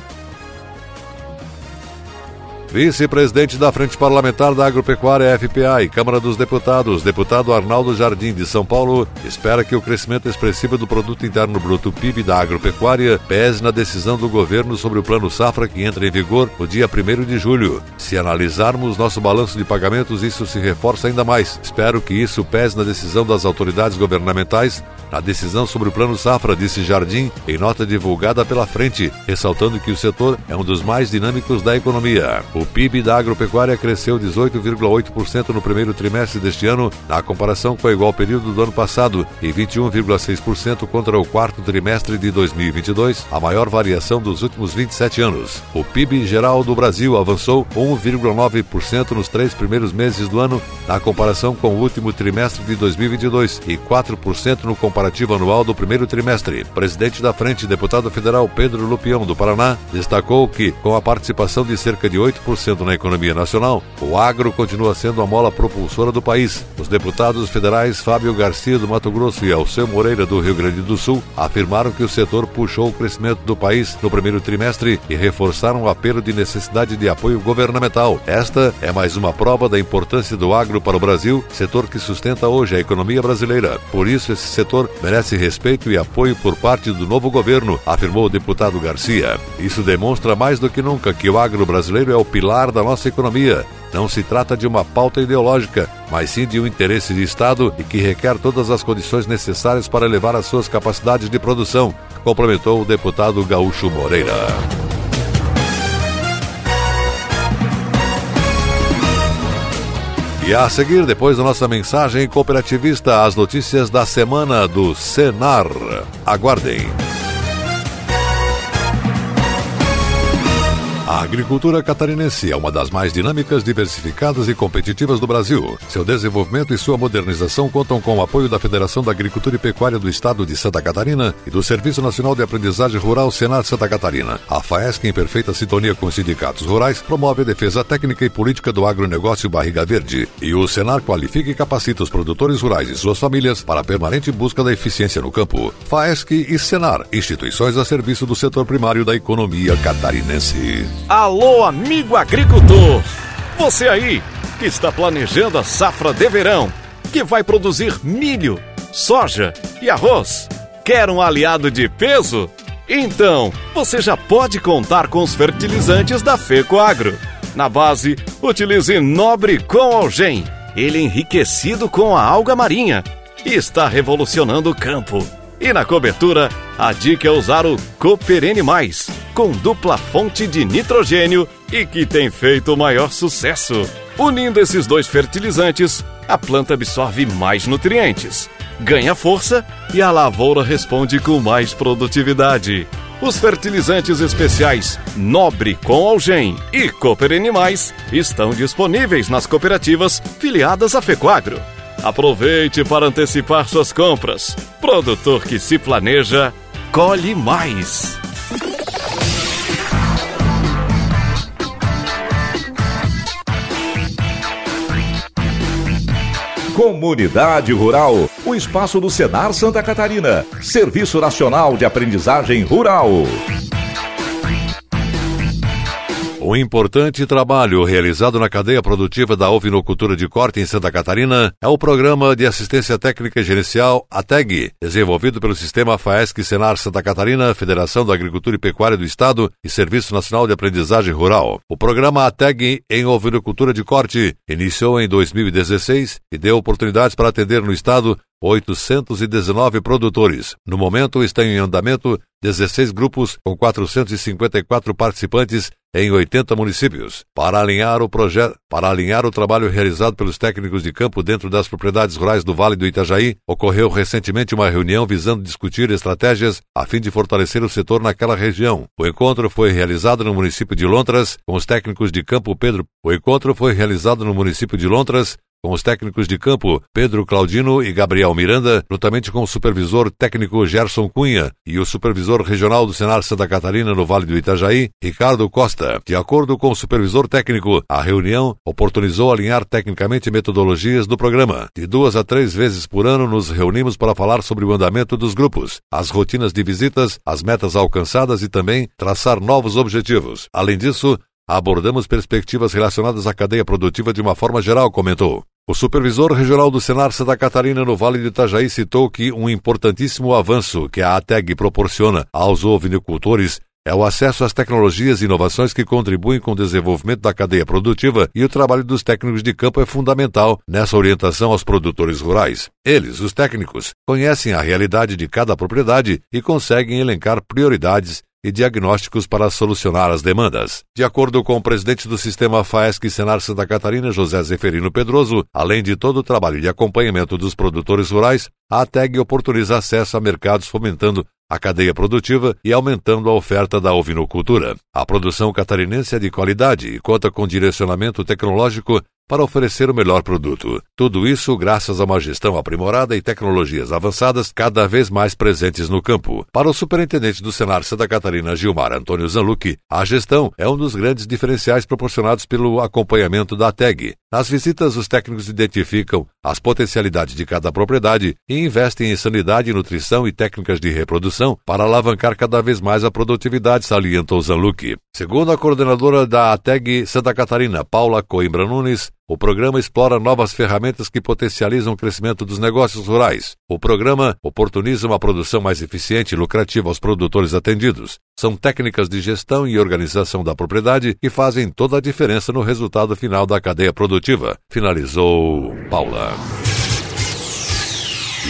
Vice-presidente 2.72 3.58
da 3.58 3.70
Frente 3.70 3.98
Parlamentar 3.98 4.56
da 4.56 4.66
Agropecuária 4.66 5.38
FPA 5.38 5.84
e 5.84 5.90
Câmara 5.90 6.22
dos 6.22 6.38
Deputados, 6.38 7.04
deputado 7.04 7.52
Arnaldo 7.52 7.94
Jardim 7.94 8.34
de 8.34 8.46
São 8.46 8.66
Paulo, 8.66 9.06
espera 9.26 9.66
que 9.66 9.76
o 9.76 9.82
crescimento 9.82 10.30
expressivo 10.30 10.78
do 10.78 10.88
Produto 10.88 11.26
Interno 11.26 11.60
Bruto 11.60 11.92
PIB 11.92 12.24
da 12.24 12.40
agropecuária 12.40 13.20
pese 13.28 13.62
na 13.62 13.72
decisão 13.72 14.18
do 14.18 14.30
governo 14.30 14.78
sobre 14.78 15.00
o 15.00 15.04
Plano 15.04 15.30
Safra 15.30 15.68
que 15.68 15.84
entra 15.84 16.08
em 16.08 16.12
vigor 16.12 16.50
no 16.58 16.66
dia 16.66 16.88
1 16.88 17.26
de 17.26 17.38
julho. 17.38 17.84
Se 17.98 18.18
analisarmos 18.18 18.98
nosso 18.98 19.20
balanço 19.20 19.58
de 19.58 19.66
pagamentos, 19.66 20.24
isso 20.24 20.46
se 20.46 20.58
reforça 20.58 21.10
ainda 21.10 21.26
mais. 21.26 21.60
Espero 21.62 22.00
que 22.00 22.14
isso 22.14 22.46
pese 22.46 22.78
na 22.78 22.84
decisão 22.84 23.26
das 23.26 23.44
autoridades 23.44 23.98
governamentais 23.98 24.82
na 25.12 25.20
decisão 25.20 25.68
sobre 25.68 25.90
o 25.90 25.92
Plano 25.92 26.18
Safra, 26.18 26.56
disse 26.56 26.84
Jardim 26.84 27.30
em 27.46 27.58
nota 27.58 27.86
divulgada 27.86 28.46
pela 28.46 28.66
frente, 28.66 29.12
ressaltando 29.28 29.80
que 29.80 29.92
o 29.92 29.98
setor 29.98 30.40
é 30.48 30.56
um 30.56 30.64
dos 30.64 30.82
mais 30.82 31.12
dinâmicos 31.12 31.62
da 31.62 31.76
economia. 31.76 32.42
O 32.56 32.61
PIB 32.66 33.02
da 33.02 33.18
agropecuária 33.18 33.78
cresceu 33.78 34.20
18,8% 34.20 35.50
no 35.50 35.62
primeiro 35.62 35.94
trimestre 35.94 36.40
deste 36.40 36.68
ano, 36.68 36.92
na 37.08 37.22
comparação 37.22 37.76
com 37.76 37.88
o 37.88 37.92
igual 37.92 38.14
período 38.14 38.52
do 38.52 38.62
ano 38.62 38.72
passado, 38.72 39.26
e 39.42 39.52
21,6% 39.52 40.88
contra 40.88 41.20
o 41.20 41.26
quarto 41.26 41.62
trimestre 41.62 42.18
de 42.18 42.32
2022, 42.32 43.26
a 43.32 43.40
maior 43.40 43.70
variação 43.70 44.22
dos 44.22 44.44
últimos 44.44 44.74
27 44.74 45.22
anos. 45.22 45.62
O 45.74 45.84
PIB 45.84 46.26
geral 46.26 46.64
do 46.64 46.76
Brasil 46.76 47.18
avançou 47.18 47.66
1,9% 47.76 49.12
nos 49.12 49.28
três 49.28 49.54
primeiros 49.54 49.92
meses 49.92 50.28
do 50.28 50.40
ano, 50.40 50.62
na 50.88 51.00
comparação 51.00 51.56
com 51.56 51.70
o 51.70 51.80
último 51.80 52.14
trimestre 52.14 52.64
de 52.64 52.76
2022, 52.76 53.62
e 53.68 53.78
4% 53.78 54.64
no 54.66 54.76
comparativo 54.76 55.34
anual 55.34 55.64
do 55.64 55.74
primeiro 55.74 56.06
trimestre. 56.06 56.64
Presidente 56.66 57.22
da 57.22 57.34
Frente, 57.34 57.66
deputado 57.66 58.12
federal 58.12 58.48
Pedro 58.48 58.86
Lupião, 58.86 59.26
do 59.26 59.36
Paraná, 59.36 59.78
destacou 59.92 60.48
que, 60.48 60.72
com 60.72 60.96
a 60.96 61.02
participação 61.02 61.64
de 61.64 61.76
cerca 61.78 62.10
de 62.10 62.18
8% 62.18 62.51
na 62.86 62.94
economia 62.94 63.34
nacional, 63.34 63.82
o 64.02 64.18
agro 64.18 64.52
continua 64.52 64.94
sendo 64.94 65.22
a 65.22 65.26
mola 65.26 65.50
propulsora 65.50 66.12
do 66.12 66.22
país. 66.22 66.66
Os 66.78 66.90
deputados 66.90 67.50
federais 67.50 68.02
Fábio 68.02 68.34
Garcia, 68.34 68.78
do 68.78 68.90
Mato 68.90 69.10
Grosso, 69.10 69.46
e 69.46 69.54
Alceu 69.54 69.88
Moreira, 69.88 70.26
do 70.26 70.42
Rio 70.42 70.54
Grande 70.54 70.82
do 70.82 70.98
Sul, 70.98 71.24
afirmaram 71.38 71.92
que 71.92 72.04
o 72.04 72.10
setor 72.10 72.46
puxou 72.46 72.90
o 72.90 72.94
crescimento 72.94 73.40
do 73.46 73.56
país 73.56 73.98
no 74.04 74.12
primeiro 74.12 74.42
trimestre 74.42 75.00
e 75.10 75.16
reforçaram 75.16 75.84
o 75.84 75.88
apelo 75.88 76.22
de 76.22 76.34
necessidade 76.34 76.98
de 76.98 77.08
apoio 77.08 77.40
governamental. 77.40 78.20
Esta 78.28 78.74
é 78.82 78.92
mais 78.92 79.16
uma 79.16 79.32
prova 79.32 79.70
da 79.70 79.80
importância 79.80 80.36
do 80.36 80.54
agro 80.54 80.82
para 80.82 80.98
o 80.98 81.00
Brasil, 81.00 81.42
setor 81.50 81.88
que 81.88 82.00
sustenta 82.00 82.50
hoje 82.50 82.76
a 82.76 82.80
economia 82.80 83.22
brasileira. 83.22 83.80
Por 83.94 84.10
isso, 84.10 84.34
esse 84.34 84.48
setor 84.48 84.90
merece 85.02 85.38
respeito 85.38 85.90
e 85.90 85.98
apoio 85.98 86.36
por 86.36 86.58
parte 86.58 86.92
do 86.92 87.08
novo 87.08 87.32
governo, 87.32 87.80
afirmou 87.86 88.26
o 88.26 88.30
deputado 88.30 88.78
Garcia. 88.78 89.40
Isso 89.58 89.82
demonstra 89.82 90.36
mais 90.36 90.60
do 90.60 90.70
que 90.70 90.82
nunca 90.82 91.14
que 91.14 91.30
o 91.30 91.40
agro 91.40 91.66
brasileiro 91.66 92.12
é 92.12 92.16
o 92.16 92.26
pilar 92.26 92.41
da 92.72 92.84
nossa 92.84 93.08
economia. 93.08 93.66
Não 93.94 94.08
se 94.10 94.24
trata 94.24 94.58
de 94.58 94.66
uma 94.66 94.84
pauta 94.84 95.22
ideológica, 95.22 95.90
mas 96.10 96.30
sim 96.30 96.48
de 96.48 96.60
um 96.60 96.66
interesse 96.66 97.14
de 97.14 97.22
Estado 97.22 97.74
e 97.78 97.84
que 97.84 97.98
requer 98.00 98.38
todas 98.38 98.70
as 98.70 98.84
condições 98.84 99.28
necessárias 99.28 99.88
para 99.88 100.06
elevar 100.06 100.36
as 100.36 100.46
suas 100.46 100.68
capacidades 100.68 101.30
de 101.30 101.38
produção, 101.40 101.94
complementou 102.24 102.82
o 102.82 102.86
deputado 102.86 103.44
Gaúcho 103.46 103.90
Moreira. 103.90 104.48
E 110.48 110.54
a 110.54 110.68
seguir, 110.68 111.06
depois 111.06 111.38
da 111.38 111.44
nossa 111.44 111.68
mensagem 111.68 112.28
cooperativista, 112.28 113.24
as 113.24 113.36
notícias 113.36 113.90
da 113.90 114.06
semana 114.06 114.68
do 114.68 114.96
Senar. 114.96 115.68
Aguardem. 116.26 116.90
A 121.12 121.24
agricultura 121.24 121.84
catarinense 121.84 122.54
é 122.54 122.56
uma 122.56 122.72
das 122.72 122.90
mais 122.90 123.12
dinâmicas, 123.12 123.66
diversificadas 123.66 124.48
e 124.48 124.56
competitivas 124.56 125.20
do 125.20 125.28
Brasil. 125.28 125.78
Seu 125.90 126.06
desenvolvimento 126.06 126.74
e 126.74 126.78
sua 126.78 126.98
modernização 126.98 127.68
contam 127.68 128.00
com 128.00 128.16
o 128.16 128.22
apoio 128.22 128.48
da 128.48 128.58
Federação 128.58 129.04
da 129.04 129.12
Agricultura 129.12 129.58
e 129.58 129.60
Pecuária 129.60 130.00
do 130.00 130.08
Estado 130.08 130.46
de 130.46 130.56
Santa 130.56 130.82
Catarina 130.82 131.36
e 131.46 131.50
do 131.50 131.62
Serviço 131.62 132.02
Nacional 132.02 132.34
de 132.34 132.42
Aprendizagem 132.44 132.98
Rural 132.98 133.30
Senat 133.30 133.68
Santa 133.68 133.90
Catarina. 133.90 134.40
A 134.50 134.62
FAESC, 134.62 135.04
em 135.04 135.12
perfeita 135.12 135.54
sintonia 135.54 135.94
com 135.94 136.06
os 136.06 136.16
sindicatos 136.16 136.66
rurais, 136.66 137.02
promove 137.02 137.42
a 137.42 137.46
defesa 137.46 137.84
técnica 137.84 138.24
e 138.24 138.30
política 138.30 138.72
do 138.72 138.86
agronegócio 138.86 139.50
Barriga 139.50 139.86
Verde. 139.86 140.30
E 140.42 140.56
o 140.56 140.66
Senar 140.66 141.02
qualifica 141.02 141.50
e 141.50 141.54
capacita 141.54 142.04
os 142.04 142.10
produtores 142.10 142.62
rurais 142.62 142.90
e 142.90 142.96
suas 142.96 143.20
famílias 143.20 143.62
para 143.62 143.82
a 143.82 143.84
permanente 143.84 144.32
busca 144.32 144.64
da 144.64 144.72
eficiência 144.72 145.22
no 145.22 145.30
campo. 145.30 145.74
FAESC 145.90 146.32
e 146.32 146.58
Senar, 146.58 147.06
instituições 147.12 147.76
a 147.76 147.84
serviço 147.84 148.26
do 148.26 148.34
setor 148.34 148.66
primário 148.66 149.04
da 149.04 149.14
economia 149.14 149.76
catarinense. 149.76 151.01
Alô, 151.08 151.64
amigo 151.64 152.16
agricultor! 152.16 153.02
Você 153.58 153.88
aí 153.88 154.24
que 154.60 154.66
está 154.66 154.92
planejando 154.92 155.58
a 155.58 155.64
safra 155.64 156.14
de 156.14 156.30
verão, 156.30 156.72
que 157.12 157.24
vai 157.24 157.44
produzir 157.44 158.00
milho, 158.04 158.60
soja 158.92 159.54
e 159.82 159.90
arroz, 159.90 160.48
quer 160.86 161.10
um 161.10 161.22
aliado 161.22 161.70
de 161.70 161.90
peso? 161.90 162.50
Então, 162.88 163.52
você 163.74 164.02
já 164.02 164.16
pode 164.16 164.60
contar 164.60 165.08
com 165.08 165.22
os 165.22 165.34
fertilizantes 165.36 166.22
da 166.22 166.38
FECOAGRO. 166.38 167.18
Na 167.56 167.68
base, 167.68 168.16
utilize 168.42 169.00
Nobre 169.00 169.60
com 169.60 169.96
Algem, 169.96 170.46
ele 170.76 171.00
enriquecido 171.00 171.90
com 171.90 172.16
a 172.16 172.24
alga 172.24 172.56
marinha 172.56 173.04
e 173.46 173.54
está 173.54 173.88
revolucionando 173.88 174.70
o 174.70 174.76
campo 174.76 175.26
e 175.62 175.72
na 175.72 175.86
cobertura, 175.86 176.50
a 176.78 176.92
dica 176.92 177.28
é 177.28 177.32
usar 177.32 177.68
o 177.68 177.78
Cooperene 178.00 178.64
Mais, 178.64 179.08
com 179.36 179.52
dupla 179.52 179.96
fonte 179.96 180.48
de 180.48 180.66
nitrogênio 180.66 181.48
e 181.72 181.86
que 181.86 182.04
tem 182.04 182.32
feito 182.32 182.74
o 182.74 182.78
maior 182.78 183.12
sucesso. 183.12 183.88
Unindo 184.18 184.60
esses 184.60 184.88
dois 184.88 185.06
fertilizantes, 185.06 186.04
a 186.28 186.38
planta 186.38 186.74
absorve 186.74 187.28
mais 187.28 187.68
nutrientes, 187.68 188.50
ganha 188.80 189.14
força 189.14 189.64
e 189.94 190.02
a 190.02 190.10
lavoura 190.10 190.64
responde 190.64 191.20
com 191.20 191.40
mais 191.40 191.74
produtividade. 191.74 192.88
Os 193.22 193.38
fertilizantes 193.38 194.20
especiais 194.20 195.00
Nobre 195.16 195.76
com 195.76 195.94
Algem 196.08 196.58
e 196.74 196.90
Cooperene 196.90 197.52
Mais 197.52 197.94
estão 198.12 198.50
disponíveis 198.50 199.30
nas 199.30 199.46
cooperativas 199.46 200.20
filiadas 200.40 200.96
à 200.96 201.02
Fequagro. 201.04 201.62
Aproveite 202.04 202.84
para 202.84 203.06
antecipar 203.06 203.68
suas 203.68 203.94
compras. 203.94 204.56
Produtor 204.80 205.44
que 205.44 205.60
se 205.60 205.78
planeja, 205.78 206.52
colhe 206.92 207.36
mais. 207.36 208.20
Comunidade 216.76 217.72
Rural, 217.74 218.28
o 218.44 218.56
espaço 218.56 219.00
do 219.00 219.10
Senar 219.10 219.54
Santa 219.54 219.84
Catarina, 219.84 220.44
Serviço 220.62 221.20
Nacional 221.22 221.78
de 221.78 221.86
Aprendizagem 221.86 222.64
Rural. 222.64 223.10
Um 226.44 226.56
importante 226.56 227.24
trabalho 227.28 227.84
realizado 227.84 228.40
na 228.40 228.50
cadeia 228.50 228.82
produtiva 228.82 229.38
da 229.38 229.52
ovinocultura 229.52 230.16
de 230.16 230.28
corte 230.28 230.60
em 230.60 230.66
Santa 230.66 230.92
Catarina 230.92 231.54
é 231.62 231.68
o 231.68 231.78
Programa 231.78 232.36
de 232.36 232.48
Assistência 232.48 232.98
Técnica 232.98 233.44
Gerencial 233.44 234.08
ATEG, 234.10 234.72
desenvolvido 234.82 235.40
pelo 235.40 235.54
Sistema 235.54 236.00
FAESC 236.00 236.44
Senar 236.44 236.78
Santa 236.78 237.04
Catarina, 237.04 237.54
Federação 237.54 238.04
da 238.04 238.16
Agricultura 238.16 238.56
e 238.56 238.60
Pecuária 238.60 238.98
do 238.98 239.04
Estado 239.04 239.52
e 239.64 239.70
Serviço 239.70 240.16
Nacional 240.16 240.48
de 240.48 240.54
Aprendizagem 240.54 241.14
Rural. 241.14 241.60
O 241.70 241.78
programa 241.78 242.26
ATEG 242.26 242.82
em 242.90 243.06
ovinocultura 243.06 243.72
de 243.72 243.84
corte 243.84 244.36
iniciou 244.50 245.00
em 245.00 245.08
2016 245.08 246.22
e 246.34 246.40
deu 246.40 246.58
oportunidades 246.58 247.14
para 247.14 247.30
atender 247.30 247.62
no 247.62 247.72
estado 247.72 248.18
819 248.42 249.80
produtores. 249.82 250.56
No 250.66 250.76
momento, 250.76 251.24
estão 251.24 251.44
em 251.44 251.58
andamento 251.58 252.20
16 252.42 252.92
grupos 252.92 253.38
com 253.46 253.56
454 253.56 254.96
participantes 254.96 255.70
em 255.94 256.10
80 256.12 256.56
municípios. 256.56 257.26
Para 257.36 257.60
alinhar 257.60 258.02
o 258.02 258.10
projeto, 258.10 258.58
para 258.70 258.90
alinhar 258.90 259.26
o 259.26 259.32
trabalho 259.32 259.70
realizado 259.70 260.16
pelos 260.16 260.38
técnicos 260.38 260.84
de 260.84 260.94
campo 260.94 261.22
dentro 261.22 261.50
das 261.50 261.68
propriedades 261.68 262.16
rurais 262.16 262.44
do 262.44 262.54
Vale 262.54 262.76
do 262.76 262.86
Itajaí, 262.86 263.36
ocorreu 263.48 263.90
recentemente 263.90 264.56
uma 264.56 264.70
reunião 264.70 265.06
visando 265.06 265.44
discutir 265.44 265.92
estratégias 265.92 266.62
a 266.76 266.86
fim 266.86 267.02
de 267.02 267.12
fortalecer 267.12 267.64
o 267.64 267.70
setor 267.70 268.02
naquela 268.02 268.36
região. 268.36 268.86
O 268.98 269.06
encontro 269.06 269.50
foi 269.50 269.72
realizado 269.72 270.24
no 270.24 270.34
município 270.34 270.76
de 270.76 270.86
Lontras 270.86 271.38
com 271.46 271.56
os 271.56 271.66
técnicos 271.66 272.12
de 272.12 272.24
campo 272.24 272.56
Pedro. 272.56 272.86
O 273.04 273.12
encontro 273.12 273.54
foi 273.54 273.74
realizado 273.74 274.24
no 274.24 274.34
município 274.34 274.78
de 274.78 274.88
Lontras 274.88 275.38
com 275.64 275.72
os 275.72 275.84
técnicos 275.84 276.28
de 276.28 276.40
campo 276.40 276.82
Pedro 276.92 277.26
Claudino 277.26 277.84
e 277.84 277.94
Gabriel 277.94 278.34
Miranda, 278.34 278.84
juntamente 278.92 279.32
com 279.32 279.44
o 279.44 279.48
supervisor 279.48 280.10
técnico 280.10 280.66
Gerson 280.66 281.08
Cunha 281.08 281.52
e 281.66 281.78
o 281.78 281.86
supervisor 281.86 282.42
regional 282.42 282.86
do 282.86 282.94
Senar 282.94 283.22
Santa 283.22 283.48
Catarina 283.48 283.94
no 283.94 284.06
Vale 284.06 284.26
do 284.26 284.36
Itajaí, 284.36 284.90
Ricardo 285.04 285.48
Costa. 285.50 286.02
De 286.06 286.16
acordo 286.16 286.58
com 286.58 286.72
o 286.72 286.76
supervisor 286.76 287.28
técnico, 287.28 287.84
a 287.88 288.02
reunião 288.02 288.56
oportunizou 288.66 289.32
alinhar 289.32 289.64
tecnicamente 289.64 290.32
metodologias 290.32 291.06
do 291.06 291.16
programa. 291.16 291.68
De 291.78 291.86
duas 291.86 292.16
a 292.16 292.24
três 292.24 292.54
vezes 292.54 292.88
por 292.88 293.06
ano 293.06 293.28
nos 293.28 293.52
reunimos 293.52 293.96
para 293.96 294.16
falar 294.16 294.42
sobre 294.42 294.66
o 294.66 294.74
andamento 294.74 295.16
dos 295.16 295.36
grupos, 295.36 295.80
as 295.92 296.10
rotinas 296.10 296.52
de 296.52 296.64
visitas, 296.64 297.20
as 297.26 297.44
metas 297.44 297.76
alcançadas 297.76 298.42
e 298.42 298.50
também 298.50 298.90
traçar 298.98 299.40
novos 299.40 299.78
objetivos. 299.78 300.48
Além 300.52 300.78
disso, 300.78 301.20
abordamos 301.48 302.08
perspectivas 302.08 302.74
relacionadas 302.74 303.28
à 303.28 303.34
cadeia 303.34 303.66
produtiva 303.66 304.12
de 304.12 304.22
uma 304.22 304.36
forma 304.36 304.62
geral, 304.62 304.90
comentou. 304.90 305.44
O 305.70 305.76
supervisor 305.76 306.34
regional 306.34 306.72
do 306.72 306.82
Senar 306.82 307.12
Santa 307.12 307.38
Catarina 307.38 307.86
no 307.86 307.96
Vale 307.96 308.20
de 308.20 308.28
Itajaí 308.28 308.68
citou 308.68 309.10
que 309.10 309.32
um 309.32 309.48
importantíssimo 309.48 310.34
avanço 310.34 310.90
que 310.90 311.02
a 311.02 311.16
ATEG 311.16 311.56
proporciona 311.56 312.26
aos 312.34 312.66
ovinicultores 312.66 313.62
é 313.86 313.94
o 313.94 314.04
acesso 314.04 314.44
às 314.44 314.54
tecnologias 314.54 315.22
e 315.22 315.26
inovações 315.26 315.72
que 315.72 315.86
contribuem 315.86 316.40
com 316.40 316.52
o 316.52 316.56
desenvolvimento 316.56 317.22
da 317.22 317.34
cadeia 317.34 317.66
produtiva 317.66 318.28
e 318.34 318.44
o 318.44 318.50
trabalho 318.50 318.84
dos 318.84 319.02
técnicos 319.02 319.42
de 319.42 319.54
campo 319.54 319.80
é 319.80 319.86
fundamental 319.86 320.60
nessa 320.68 320.98
orientação 320.98 321.52
aos 321.52 321.64
produtores 321.64 322.22
rurais. 322.22 322.70
Eles, 322.86 323.20
os 323.20 323.32
técnicos, 323.32 323.92
conhecem 324.06 324.54
a 324.54 324.62
realidade 324.62 325.16
de 325.16 325.28
cada 325.28 325.56
propriedade 325.56 326.22
e 326.34 326.42
conseguem 326.42 327.00
elencar 327.00 327.42
prioridades 327.48 328.22
e 328.44 328.52
diagnósticos 328.52 329.28
para 329.28 329.50
solucionar 329.50 330.10
as 330.10 330.22
demandas. 330.22 330.84
De 330.96 331.04
acordo 331.04 331.44
com 331.44 331.56
o 331.56 331.62
presidente 331.62 332.08
do 332.08 332.18
sistema 332.18 332.64
FAESC 332.64 333.10
Senar 333.10 333.40
Santa 333.42 333.68
Catarina, 333.68 334.12
José 334.12 334.42
Zeferino 334.44 334.92
Pedroso, 334.92 335.46
além 335.54 335.84
de 335.84 335.96
todo 335.96 336.18
o 336.18 336.24
trabalho 336.24 336.60
de 336.60 336.68
acompanhamento 336.68 337.38
dos 337.38 337.54
produtores 337.54 338.10
rurais, 338.10 338.50
a 338.70 338.82
ATEG 338.82 339.20
oportuniza 339.20 339.78
acesso 339.78 340.18
a 340.18 340.22
mercados 340.22 340.68
fomentando 340.68 341.26
a 341.50 341.60
cadeia 341.60 341.94
produtiva 341.94 342.56
e 342.64 342.72
aumentando 342.72 343.30
a 343.30 343.34
oferta 343.34 343.80
da 343.82 343.94
ovinocultura. 343.94 344.76
A 344.94 345.06
produção 345.06 345.52
catarinense 345.52 346.16
é 346.16 346.20
de 346.20 346.32
qualidade 346.32 346.88
e 346.88 347.00
conta 347.00 347.30
com 347.30 347.46
direcionamento 347.46 348.24
tecnológico 348.24 349.02
para 349.32 349.46
oferecer 349.46 349.90
o 349.90 349.94
melhor 349.94 350.22
produto. 350.24 350.84
Tudo 350.94 351.26
isso 351.26 351.56
graças 351.56 352.02
a 352.02 352.04
uma 352.04 352.20
gestão 352.20 352.58
aprimorada 352.58 353.16
e 353.16 353.22
tecnologias 353.22 353.94
avançadas 353.94 354.52
cada 354.54 354.86
vez 354.90 355.10
mais 355.10 355.34
presentes 355.34 355.88
no 355.88 356.02
campo. 356.02 356.46
Para 356.52 356.70
o 356.70 356.74
superintendente 356.74 357.42
do 357.42 357.50
Senar 357.50 357.86
Santa 357.86 358.10
Catarina, 358.10 358.58
Gilmar 358.58 358.92
Antônio 358.92 359.30
Zanlucchi, 359.30 359.78
a 359.90 360.04
gestão 360.04 360.52
é 360.58 360.68
um 360.68 360.76
dos 360.76 360.96
grandes 360.96 361.26
diferenciais 361.26 361.86
proporcionados 361.86 362.46
pelo 362.46 362.82
acompanhamento 362.82 363.56
da 363.56 363.72
TEG. 363.72 364.16
Nas 364.30 364.50
visitas, 364.50 364.98
os 364.98 365.08
técnicos 365.08 365.48
identificam 365.48 366.28
as 366.44 366.60
potencialidades 366.60 367.34
de 367.34 367.46
cada 367.46 367.72
propriedade 367.72 368.36
e 368.50 368.60
investem 368.60 369.12
em 369.12 369.16
sanidade, 369.16 369.74
nutrição 369.74 370.28
e 370.28 370.32
técnicas 370.34 370.80
de 370.80 370.90
reprodução 370.90 371.58
para 371.66 371.84
alavancar 371.84 372.36
cada 372.36 372.62
vez 372.62 372.82
mais 372.82 373.06
a 373.06 373.12
produtividade, 373.12 373.86
salientou 373.86 374.42
Zanlucchi. 374.42 374.98
Segundo 375.16 375.52
a 375.52 375.58
coordenadora 375.58 376.26
da 376.26 376.54
ATEG 376.54 377.06
Santa 377.06 377.34
Catarina, 377.34 377.84
Paula 377.84 378.24
Coimbra 378.24 378.66
Nunes, 378.66 379.12
o 379.32 379.38
programa 379.38 379.80
explora 379.80 380.20
novas 380.20 380.52
ferramentas 380.52 381.08
que 381.08 381.22
potencializam 381.22 381.94
o 381.94 381.96
crescimento 381.96 382.46
dos 382.46 382.60
negócios 382.60 383.08
rurais. 383.08 383.56
O 383.66 383.80
programa 383.80 384.36
oportuniza 384.44 385.08
uma 385.08 385.18
produção 385.18 385.62
mais 385.62 385.82
eficiente 385.82 386.36
e 386.36 386.38
lucrativa 386.38 386.90
aos 386.90 387.00
produtores 387.00 387.54
atendidos. 387.54 388.20
São 388.38 388.58
técnicas 388.58 389.08
de 389.08 389.22
gestão 389.22 389.66
e 389.66 389.80
organização 389.80 390.44
da 390.44 390.54
propriedade 390.54 391.16
que 391.16 391.30
fazem 391.30 391.70
toda 391.70 391.96
a 391.96 392.02
diferença 392.02 392.52
no 392.52 392.60
resultado 392.60 393.16
final 393.16 393.46
da 393.46 393.62
cadeia 393.62 393.94
produtiva, 393.94 394.58
finalizou 394.70 395.74
Paula. 395.90 396.34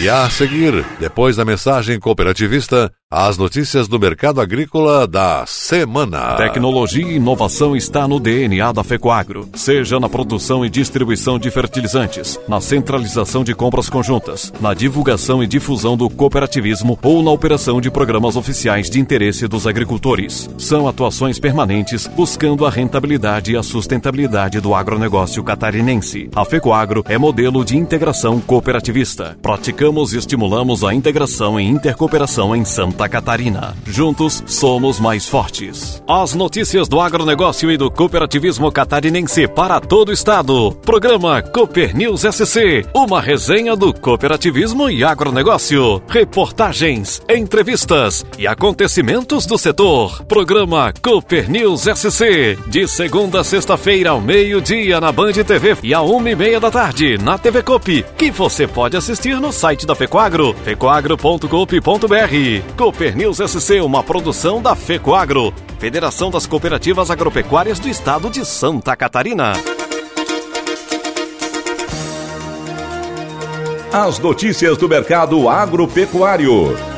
E 0.00 0.08
a 0.08 0.28
seguir, 0.30 0.84
depois 0.98 1.36
da 1.36 1.44
mensagem 1.44 2.00
cooperativista, 2.00 2.90
as 3.14 3.36
notícias 3.36 3.86
do 3.86 4.00
mercado 4.00 4.40
agrícola 4.40 5.06
da 5.06 5.44
semana. 5.46 6.34
Tecnologia 6.36 7.06
e 7.06 7.16
inovação 7.16 7.76
está 7.76 8.08
no 8.08 8.18
DNA 8.18 8.72
da 8.72 8.82
Fecoagro. 8.82 9.46
Seja 9.52 10.00
na 10.00 10.08
produção 10.08 10.64
e 10.64 10.70
distribuição 10.70 11.38
de 11.38 11.50
fertilizantes, 11.50 12.40
na 12.48 12.58
centralização 12.58 13.44
de 13.44 13.54
compras 13.54 13.90
conjuntas, 13.90 14.50
na 14.62 14.72
divulgação 14.72 15.42
e 15.42 15.46
difusão 15.46 15.94
do 15.94 16.08
cooperativismo 16.08 16.98
ou 17.02 17.22
na 17.22 17.30
operação 17.30 17.82
de 17.82 17.90
programas 17.90 18.34
oficiais 18.34 18.88
de 18.88 18.98
interesse 18.98 19.46
dos 19.46 19.66
agricultores. 19.66 20.48
São 20.56 20.88
atuações 20.88 21.38
permanentes 21.38 22.06
buscando 22.06 22.64
a 22.64 22.70
rentabilidade 22.70 23.52
e 23.52 23.58
a 23.58 23.62
sustentabilidade 23.62 24.58
do 24.58 24.74
agronegócio 24.74 25.44
catarinense. 25.44 26.30
A 26.34 26.46
Fecoagro 26.46 27.04
é 27.06 27.18
modelo 27.18 27.62
de 27.62 27.76
integração 27.76 28.40
cooperativista. 28.40 29.36
Praticamos 29.42 30.14
e 30.14 30.16
estimulamos 30.16 30.82
a 30.82 30.94
integração 30.94 31.60
e 31.60 31.68
intercooperação 31.68 32.56
em 32.56 32.64
Santa 32.64 33.01
Santa 33.02 33.08
Catarina. 33.08 33.74
Juntos 33.84 34.42
somos 34.46 35.00
mais 35.00 35.28
fortes. 35.28 36.02
As 36.06 36.34
notícias 36.34 36.88
do 36.88 37.00
agronegócio 37.00 37.70
e 37.70 37.76
do 37.76 37.90
cooperativismo 37.90 38.70
catarinense 38.70 39.48
para 39.48 39.80
todo 39.80 40.10
o 40.10 40.12
estado. 40.12 40.72
Programa 40.82 41.42
Cooper 41.42 41.96
News 41.96 42.22
SC, 42.22 42.86
uma 42.94 43.20
resenha 43.20 43.74
do 43.74 43.92
cooperativismo 43.92 44.88
e 44.88 45.02
agronegócio. 45.02 46.00
Reportagens, 46.08 47.20
entrevistas 47.28 48.24
e 48.38 48.46
acontecimentos 48.46 49.46
do 49.46 49.58
setor. 49.58 50.22
Programa 50.24 50.92
Cooper 51.02 51.50
News 51.50 51.82
SC, 51.82 52.56
de 52.68 52.86
segunda 52.86 53.40
a 53.40 53.44
sexta-feira 53.44 54.10
ao 54.10 54.20
meio-dia 54.20 55.00
na 55.00 55.10
Band 55.10 55.32
TV 55.32 55.76
e 55.82 55.92
a 55.92 56.02
uma 56.02 56.30
e 56.30 56.36
meia 56.36 56.60
da 56.60 56.70
tarde 56.70 57.18
na 57.18 57.36
TV 57.36 57.62
Coop, 57.62 58.04
que 58.16 58.30
você 58.30 58.66
pode 58.66 58.96
assistir 58.96 59.40
no 59.40 59.52
site 59.52 59.86
da 59.86 59.94
Fecoagro, 59.94 60.54
fecoagro.coop.br. 60.62 62.91
Cooper 62.92 63.16
News 63.16 63.38
SC, 63.38 63.80
uma 63.80 64.02
produção 64.02 64.60
da 64.60 64.76
FECOAGRO, 64.76 65.54
Federação 65.78 66.30
das 66.30 66.44
Cooperativas 66.46 67.10
Agropecuárias 67.10 67.78
do 67.78 67.88
Estado 67.88 68.28
de 68.28 68.44
Santa 68.44 68.94
Catarina. 68.94 69.54
As 73.90 74.18
notícias 74.18 74.76
do 74.76 74.90
mercado 74.90 75.48
agropecuário. 75.48 76.91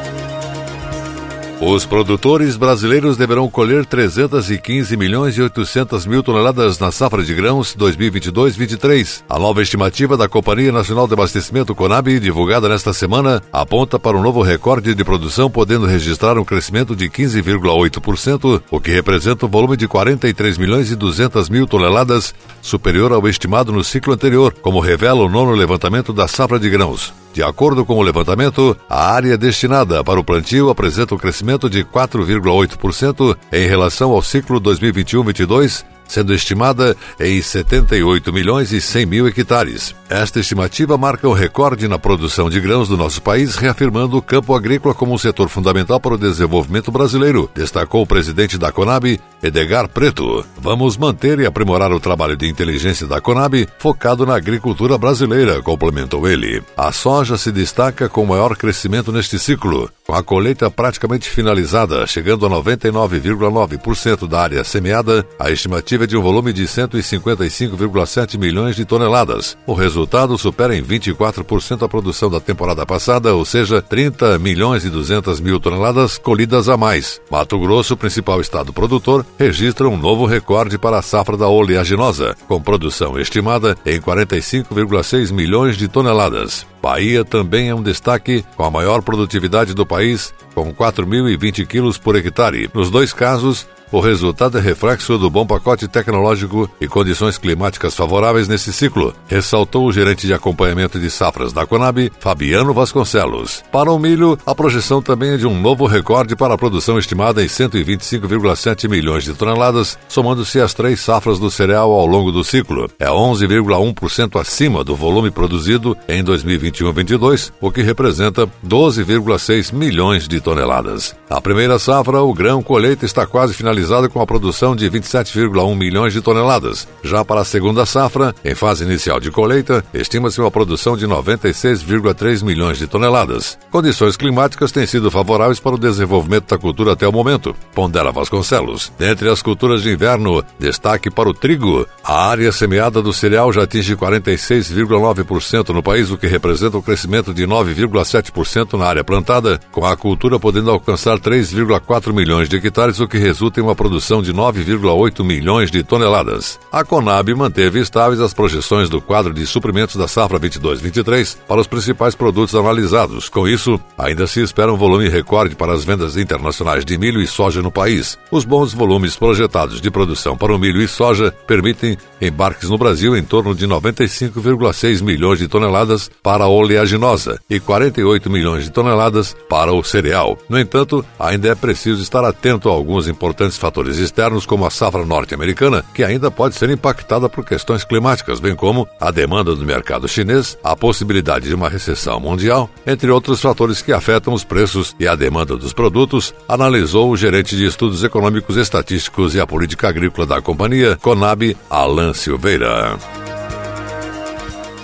Os 1.66 1.86
produtores 1.86 2.58
brasileiros 2.58 3.16
deverão 3.16 3.48
colher 3.48 3.86
315 3.86 4.98
milhões 4.98 5.34
e 5.38 5.40
800 5.40 6.04
mil 6.04 6.22
toneladas 6.22 6.78
na 6.78 6.92
safra 6.92 7.22
de 7.22 7.32
grãos 7.32 7.74
2022-23. 7.74 9.22
A 9.26 9.38
nova 9.38 9.62
estimativa 9.62 10.14
da 10.14 10.28
Companhia 10.28 10.70
Nacional 10.70 11.06
de 11.06 11.14
Abastecimento 11.14 11.74
Conab, 11.74 12.20
divulgada 12.20 12.68
nesta 12.68 12.92
semana, 12.92 13.42
aponta 13.50 13.98
para 13.98 14.14
um 14.14 14.22
novo 14.22 14.42
recorde 14.42 14.94
de 14.94 15.04
produção, 15.04 15.50
podendo 15.50 15.86
registrar 15.86 16.38
um 16.38 16.44
crescimento 16.44 16.94
de 16.94 17.08
15,8%, 17.08 18.62
o 18.70 18.78
que 18.78 18.90
representa 18.90 19.46
um 19.46 19.48
volume 19.48 19.78
de 19.78 19.88
43 19.88 20.58
milhões 20.58 20.90
e 20.90 20.94
200 20.94 21.48
mil 21.48 21.66
toneladas, 21.66 22.34
superior 22.60 23.10
ao 23.10 23.26
estimado 23.26 23.72
no 23.72 23.82
ciclo 23.82 24.12
anterior, 24.12 24.54
como 24.60 24.80
revela 24.80 25.22
o 25.22 25.30
nono 25.30 25.52
levantamento 25.52 26.12
da 26.12 26.28
safra 26.28 26.58
de 26.58 26.68
grãos. 26.68 27.24
De 27.34 27.42
acordo 27.42 27.84
com 27.84 27.98
o 27.98 28.02
levantamento, 28.02 28.76
a 28.88 29.12
área 29.12 29.36
destinada 29.36 30.04
para 30.04 30.20
o 30.20 30.24
plantio 30.24 30.70
apresenta 30.70 31.16
um 31.16 31.18
crescimento 31.18 31.53
de 31.70 31.84
4,8% 31.84 33.36
em 33.52 33.66
relação 33.66 34.10
ao 34.10 34.22
ciclo 34.22 34.60
2021-22 34.60 35.84
sendo 36.06 36.34
estimada 36.34 36.96
em 37.18 37.40
78 37.40 38.32
milhões 38.32 38.72
e 38.72 38.80
100 38.80 39.06
mil 39.06 39.28
hectares. 39.28 39.94
Esta 40.08 40.40
estimativa 40.40 40.96
marca 40.96 41.28
um 41.28 41.32
recorde 41.32 41.88
na 41.88 41.98
produção 41.98 42.50
de 42.50 42.60
grãos 42.60 42.88
do 42.88 42.96
nosso 42.96 43.22
país, 43.22 43.56
reafirmando 43.56 44.16
o 44.16 44.22
campo 44.22 44.54
agrícola 44.54 44.94
como 44.94 45.14
um 45.14 45.18
setor 45.18 45.48
fundamental 45.48 45.98
para 45.98 46.14
o 46.14 46.18
desenvolvimento 46.18 46.92
brasileiro, 46.92 47.50
destacou 47.54 48.02
o 48.02 48.06
presidente 48.06 48.58
da 48.58 48.70
Conab, 48.70 49.20
Edgar 49.42 49.88
Preto. 49.88 50.44
Vamos 50.58 50.96
manter 50.96 51.40
e 51.40 51.46
aprimorar 51.46 51.92
o 51.92 52.00
trabalho 52.00 52.36
de 52.36 52.48
inteligência 52.48 53.06
da 53.06 53.20
Conab, 53.20 53.66
focado 53.78 54.26
na 54.26 54.36
agricultura 54.36 54.98
brasileira, 54.98 55.62
complementou 55.62 56.28
ele. 56.28 56.62
A 56.76 56.92
soja 56.92 57.36
se 57.36 57.50
destaca 57.50 58.08
com 58.08 58.24
maior 58.26 58.56
crescimento 58.56 59.12
neste 59.12 59.38
ciclo, 59.38 59.90
com 60.06 60.14
a 60.14 60.22
colheita 60.22 60.70
praticamente 60.70 61.28
finalizada, 61.28 62.06
chegando 62.06 62.46
a 62.46 62.50
99,9% 62.50 64.28
da 64.28 64.40
área 64.40 64.64
semeada, 64.64 65.26
a 65.38 65.50
estimativa 65.50 65.93
é 66.02 66.06
de 66.06 66.16
um 66.16 66.22
volume 66.22 66.52
de 66.52 66.64
155,7 66.64 68.36
milhões 68.36 68.74
de 68.74 68.84
toneladas. 68.84 69.56
O 69.66 69.74
resultado 69.74 70.36
supera 70.36 70.76
em 70.76 70.82
24% 70.82 71.84
a 71.84 71.88
produção 71.88 72.28
da 72.28 72.40
temporada 72.40 72.84
passada, 72.84 73.34
ou 73.34 73.44
seja, 73.44 73.80
30 73.80 74.38
milhões 74.38 74.84
e 74.84 74.90
200 74.90 75.38
mil 75.40 75.60
toneladas 75.60 76.18
colhidas 76.18 76.68
a 76.68 76.76
mais. 76.76 77.20
Mato 77.30 77.58
Grosso, 77.60 77.96
principal 77.96 78.40
estado 78.40 78.72
produtor, 78.72 79.24
registra 79.38 79.88
um 79.88 79.96
novo 79.96 80.26
recorde 80.26 80.78
para 80.78 80.98
a 80.98 81.02
safra 81.02 81.36
da 81.36 81.48
oleaginosa, 81.48 82.34
com 82.48 82.60
produção 82.60 83.18
estimada 83.18 83.76
em 83.86 84.00
45,6 84.00 85.32
milhões 85.32 85.76
de 85.76 85.86
toneladas. 85.86 86.66
Bahia 86.82 87.24
também 87.24 87.68
é 87.68 87.74
um 87.74 87.82
destaque, 87.82 88.44
com 88.56 88.64
a 88.64 88.70
maior 88.70 89.00
produtividade 89.00 89.72
do 89.72 89.86
país, 89.86 90.34
com 90.54 90.72
4.020 90.74 91.66
quilos 91.66 91.96
por 91.96 92.14
hectare. 92.14 92.68
Nos 92.74 92.90
dois 92.90 93.12
casos, 93.12 93.66
o 93.94 94.00
resultado 94.00 94.58
é 94.58 94.60
reflexo 94.60 95.16
do 95.16 95.30
bom 95.30 95.46
pacote 95.46 95.86
tecnológico 95.86 96.68
e 96.80 96.88
condições 96.88 97.38
climáticas 97.38 97.94
favoráveis 97.94 98.48
nesse 98.48 98.72
ciclo, 98.72 99.14
ressaltou 99.28 99.86
o 99.86 99.92
gerente 99.92 100.26
de 100.26 100.34
acompanhamento 100.34 100.98
de 100.98 101.08
safras 101.08 101.52
da 101.52 101.64
Conab, 101.64 102.10
Fabiano 102.18 102.74
Vasconcelos. 102.74 103.62
Para 103.70 103.92
o 103.92 103.98
milho, 103.98 104.36
a 104.44 104.52
projeção 104.52 105.00
também 105.00 105.34
é 105.34 105.36
de 105.36 105.46
um 105.46 105.60
novo 105.60 105.86
recorde 105.86 106.34
para 106.34 106.54
a 106.54 106.58
produção 106.58 106.98
estimada 106.98 107.40
em 107.40 107.46
125,7 107.46 108.88
milhões 108.88 109.22
de 109.22 109.32
toneladas, 109.32 109.96
somando-se 110.08 110.60
as 110.60 110.74
três 110.74 110.98
safras 110.98 111.38
do 111.38 111.48
cereal 111.48 111.92
ao 111.92 112.04
longo 112.04 112.32
do 112.32 112.42
ciclo. 112.42 112.90
É 112.98 113.06
11,1% 113.06 114.40
acima 114.40 114.82
do 114.82 114.96
volume 114.96 115.30
produzido 115.30 115.96
em 116.08 116.24
2021-22, 116.24 117.52
o 117.60 117.70
que 117.70 117.80
representa 117.80 118.44
12,6 118.66 119.72
milhões 119.72 120.26
de 120.26 120.40
toneladas. 120.40 121.14
A 121.30 121.40
primeira 121.40 121.78
safra, 121.78 122.20
o 122.22 122.34
grão 122.34 122.60
colheita 122.60 123.06
está 123.06 123.24
quase 123.24 123.54
finalizada 123.54 123.83
com 124.08 124.20
a 124.20 124.26
produção 124.26 124.74
de 124.74 124.88
27,1 124.90 125.76
milhões 125.76 126.12
de 126.12 126.22
toneladas. 126.22 126.88
Já 127.02 127.24
para 127.24 127.42
a 127.42 127.44
segunda 127.44 127.84
safra, 127.84 128.34
em 128.44 128.54
fase 128.54 128.84
inicial 128.84 129.20
de 129.20 129.30
colheita, 129.30 129.84
estima-se 129.92 130.40
uma 130.40 130.50
produção 130.50 130.96
de 130.96 131.06
96,3 131.06 132.42
milhões 132.42 132.78
de 132.78 132.86
toneladas. 132.86 133.58
Condições 133.70 134.16
climáticas 134.16 134.72
têm 134.72 134.86
sido 134.86 135.10
favoráveis 135.10 135.60
para 135.60 135.74
o 135.74 135.78
desenvolvimento 135.78 136.48
da 136.48 136.58
cultura 136.58 136.92
até 136.92 137.06
o 137.06 137.12
momento, 137.12 137.54
pondera 137.74 138.10
Vasconcelos. 138.10 138.92
Dentre 138.98 139.28
as 139.28 139.42
culturas 139.42 139.82
de 139.82 139.90
inverno, 139.90 140.42
destaque 140.58 141.10
para 141.10 141.28
o 141.28 141.34
trigo. 141.34 141.86
A 142.02 142.28
área 142.28 142.52
semeada 142.52 143.02
do 143.02 143.12
cereal 143.12 143.52
já 143.52 143.64
atinge 143.64 143.96
46,9% 143.96 145.70
no 145.70 145.82
país, 145.82 146.10
o 146.10 146.16
que 146.16 146.26
representa 146.26 146.78
um 146.78 146.82
crescimento 146.82 147.34
de 147.34 147.46
9,7% 147.46 148.78
na 148.78 148.86
área 148.86 149.04
plantada, 149.04 149.60
com 149.70 149.84
a 149.84 149.96
cultura 149.96 150.38
podendo 150.38 150.70
alcançar 150.70 151.18
3,4 151.18 152.12
milhões 152.12 152.48
de 152.48 152.56
hectares, 152.56 153.00
o 153.00 153.08
que 153.08 153.18
resulta 153.18 153.60
em 153.60 153.63
uma 153.64 153.74
produção 153.74 154.22
de 154.22 154.32
9,8 154.32 155.24
milhões 155.24 155.70
de 155.70 155.82
toneladas. 155.82 156.58
A 156.70 156.84
Conab 156.84 157.34
manteve 157.34 157.80
estáveis 157.80 158.20
as 158.20 158.34
projeções 158.34 158.88
do 158.88 159.00
quadro 159.00 159.32
de 159.32 159.46
suprimentos 159.46 159.96
da 159.96 160.06
safra 160.06 160.38
22-23 160.38 161.36
para 161.48 161.60
os 161.60 161.66
principais 161.66 162.14
produtos 162.14 162.54
analisados. 162.54 163.28
Com 163.28 163.48
isso, 163.48 163.80
ainda 163.98 164.26
se 164.26 164.40
espera 164.42 164.72
um 164.72 164.76
volume 164.76 165.08
recorde 165.08 165.56
para 165.56 165.72
as 165.72 165.84
vendas 165.84 166.16
internacionais 166.16 166.84
de 166.84 166.98
milho 166.98 167.20
e 167.20 167.26
soja 167.26 167.62
no 167.62 167.72
país. 167.72 168.18
Os 168.30 168.44
bons 168.44 168.72
volumes 168.72 169.16
projetados 169.16 169.80
de 169.80 169.90
produção 169.90 170.36
para 170.36 170.54
o 170.54 170.58
milho 170.58 170.82
e 170.82 170.88
soja 170.88 171.32
permitem 171.46 171.96
embarques 172.20 172.68
no 172.68 172.78
Brasil 172.78 173.16
em 173.16 173.22
torno 173.22 173.54
de 173.54 173.66
95,6 173.66 175.02
milhões 175.02 175.38
de 175.38 175.48
toneladas 175.48 176.10
para 176.22 176.44
a 176.44 176.48
oleaginosa 176.48 177.40
e 177.48 177.58
48 177.58 178.30
milhões 178.30 178.64
de 178.64 178.70
toneladas 178.70 179.34
para 179.48 179.72
o 179.72 179.82
cereal. 179.82 180.38
No 180.48 180.58
entanto, 180.58 181.04
ainda 181.18 181.48
é 181.48 181.54
preciso 181.54 182.02
estar 182.02 182.24
atento 182.24 182.68
a 182.68 182.72
alguns 182.72 183.08
importantes 183.08 183.53
fatores 183.56 183.98
externos, 183.98 184.46
como 184.46 184.66
a 184.66 184.70
safra 184.70 185.04
norte-americana, 185.04 185.84
que 185.94 186.04
ainda 186.04 186.30
pode 186.30 186.54
ser 186.54 186.70
impactada 186.70 187.28
por 187.28 187.44
questões 187.44 187.84
climáticas, 187.84 188.40
bem 188.40 188.54
como 188.54 188.88
a 189.00 189.10
demanda 189.10 189.54
do 189.54 189.64
mercado 189.64 190.08
chinês, 190.08 190.58
a 190.62 190.76
possibilidade 190.76 191.48
de 191.48 191.54
uma 191.54 191.68
recessão 191.68 192.20
mundial, 192.20 192.68
entre 192.86 193.10
outros 193.10 193.40
fatores 193.40 193.82
que 193.82 193.92
afetam 193.92 194.32
os 194.32 194.44
preços 194.44 194.94
e 194.98 195.06
a 195.06 195.14
demanda 195.14 195.56
dos 195.56 195.72
produtos, 195.72 196.34
analisou 196.48 197.10
o 197.10 197.16
gerente 197.16 197.56
de 197.56 197.66
estudos 197.66 198.04
econômicos 198.04 198.56
estatísticos 198.56 199.34
e 199.34 199.40
a 199.40 199.46
política 199.46 199.88
agrícola 199.88 200.26
da 200.26 200.42
companhia, 200.42 200.98
Conab, 201.00 201.56
Alan 201.68 202.12
Silveira. 202.14 202.96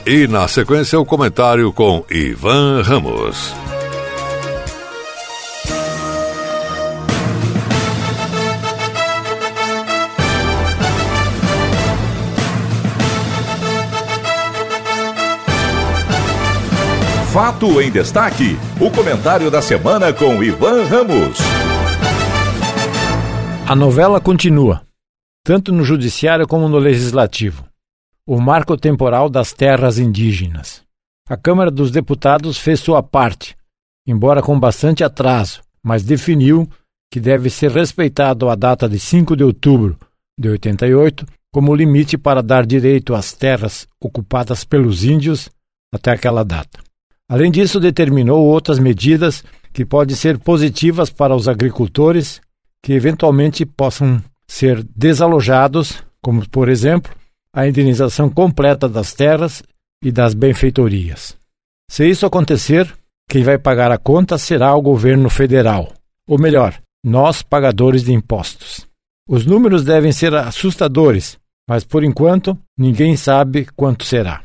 E 0.06 0.26
na 0.26 0.48
sequência 0.48 0.98
o 0.98 1.04
comentário 1.04 1.72
com 1.72 2.04
Ivan 2.10 2.82
Ramos. 2.82 3.69
Fato 17.32 17.80
em 17.80 17.92
Destaque. 17.92 18.56
O 18.80 18.90
comentário 18.90 19.52
da 19.52 19.62
semana 19.62 20.12
com 20.12 20.42
Ivan 20.42 20.84
Ramos. 20.84 21.38
A 23.68 23.76
novela 23.76 24.20
continua, 24.20 24.82
tanto 25.44 25.70
no 25.70 25.84
Judiciário 25.84 26.44
como 26.48 26.68
no 26.68 26.76
Legislativo. 26.76 27.64
O 28.26 28.40
marco 28.40 28.76
temporal 28.76 29.30
das 29.30 29.52
terras 29.52 29.96
indígenas. 29.96 30.82
A 31.28 31.36
Câmara 31.36 31.70
dos 31.70 31.92
Deputados 31.92 32.58
fez 32.58 32.80
sua 32.80 33.00
parte, 33.00 33.56
embora 34.04 34.42
com 34.42 34.58
bastante 34.58 35.04
atraso, 35.04 35.62
mas 35.80 36.02
definiu 36.02 36.68
que 37.12 37.20
deve 37.20 37.48
ser 37.48 37.70
respeitado 37.70 38.48
a 38.48 38.56
data 38.56 38.88
de 38.88 38.98
5 38.98 39.36
de 39.36 39.44
outubro 39.44 39.96
de 40.36 40.48
88 40.48 41.24
como 41.52 41.76
limite 41.76 42.18
para 42.18 42.42
dar 42.42 42.66
direito 42.66 43.14
às 43.14 43.32
terras 43.32 43.86
ocupadas 44.00 44.64
pelos 44.64 45.04
índios 45.04 45.48
até 45.94 46.10
aquela 46.10 46.44
data. 46.44 46.89
Além 47.30 47.48
disso, 47.48 47.78
determinou 47.78 48.44
outras 48.44 48.80
medidas 48.80 49.44
que 49.72 49.84
podem 49.84 50.16
ser 50.16 50.36
positivas 50.36 51.10
para 51.10 51.32
os 51.32 51.46
agricultores 51.46 52.40
que 52.82 52.92
eventualmente 52.92 53.64
possam 53.64 54.20
ser 54.48 54.82
desalojados, 54.96 56.02
como, 56.20 56.48
por 56.48 56.68
exemplo, 56.68 57.14
a 57.54 57.68
indenização 57.68 58.28
completa 58.28 58.88
das 58.88 59.14
terras 59.14 59.62
e 60.02 60.10
das 60.10 60.34
benfeitorias. 60.34 61.36
Se 61.88 62.04
isso 62.04 62.26
acontecer, 62.26 62.92
quem 63.28 63.44
vai 63.44 63.58
pagar 63.58 63.92
a 63.92 63.98
conta 63.98 64.36
será 64.36 64.74
o 64.74 64.82
governo 64.82 65.30
federal, 65.30 65.92
ou 66.26 66.36
melhor, 66.36 66.80
nós 67.04 67.42
pagadores 67.42 68.02
de 68.02 68.12
impostos. 68.12 68.84
Os 69.28 69.46
números 69.46 69.84
devem 69.84 70.10
ser 70.10 70.34
assustadores, 70.34 71.38
mas 71.68 71.84
por 71.84 72.02
enquanto 72.02 72.58
ninguém 72.76 73.16
sabe 73.16 73.68
quanto 73.76 74.04
será. 74.04 74.42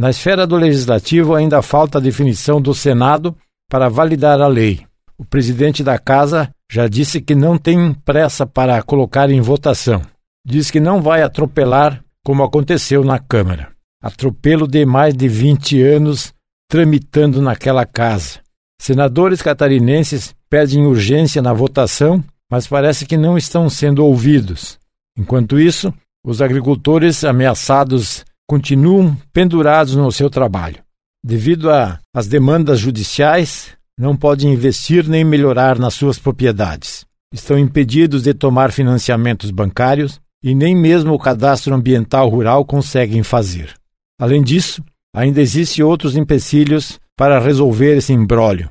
Na 0.00 0.08
esfera 0.08 0.46
do 0.46 0.56
legislativo, 0.56 1.34
ainda 1.34 1.60
falta 1.60 1.98
a 1.98 2.00
definição 2.00 2.58
do 2.58 2.72
Senado 2.72 3.36
para 3.68 3.90
validar 3.90 4.40
a 4.40 4.46
lei. 4.46 4.80
O 5.18 5.26
presidente 5.26 5.84
da 5.84 5.98
casa 5.98 6.48
já 6.72 6.88
disse 6.88 7.20
que 7.20 7.34
não 7.34 7.58
tem 7.58 7.92
pressa 7.92 8.46
para 8.46 8.82
colocar 8.82 9.28
em 9.28 9.42
votação. 9.42 10.00
Diz 10.42 10.70
que 10.70 10.80
não 10.80 11.02
vai 11.02 11.20
atropelar 11.22 12.02
como 12.24 12.42
aconteceu 12.42 13.04
na 13.04 13.18
Câmara. 13.18 13.72
Atropelo 14.02 14.66
de 14.66 14.86
mais 14.86 15.12
de 15.12 15.28
20 15.28 15.82
anos 15.82 16.32
tramitando 16.66 17.42
naquela 17.42 17.84
casa. 17.84 18.40
Senadores 18.80 19.42
catarinenses 19.42 20.34
pedem 20.48 20.86
urgência 20.86 21.42
na 21.42 21.52
votação, 21.52 22.24
mas 22.50 22.66
parece 22.66 23.04
que 23.04 23.18
não 23.18 23.36
estão 23.36 23.68
sendo 23.68 24.02
ouvidos. 24.02 24.78
Enquanto 25.14 25.60
isso, 25.60 25.92
os 26.24 26.40
agricultores 26.40 27.22
ameaçados 27.22 28.24
continuam 28.50 29.16
pendurados 29.32 29.94
no 29.94 30.10
seu 30.10 30.28
trabalho. 30.28 30.82
Devido 31.24 31.68
às 32.12 32.26
demandas 32.26 32.80
judiciais, 32.80 33.76
não 33.96 34.16
podem 34.16 34.52
investir 34.52 35.08
nem 35.08 35.22
melhorar 35.22 35.78
nas 35.78 35.94
suas 35.94 36.18
propriedades. 36.18 37.06
Estão 37.32 37.56
impedidos 37.56 38.24
de 38.24 38.34
tomar 38.34 38.72
financiamentos 38.72 39.52
bancários 39.52 40.20
e 40.42 40.52
nem 40.52 40.74
mesmo 40.74 41.14
o 41.14 41.18
cadastro 41.18 41.72
ambiental 41.72 42.28
rural 42.28 42.64
conseguem 42.64 43.22
fazer. 43.22 43.72
Além 44.20 44.42
disso, 44.42 44.82
ainda 45.14 45.40
existem 45.40 45.84
outros 45.84 46.16
empecilhos 46.16 46.98
para 47.16 47.38
resolver 47.38 47.98
esse 47.98 48.12
imbróglio. 48.12 48.68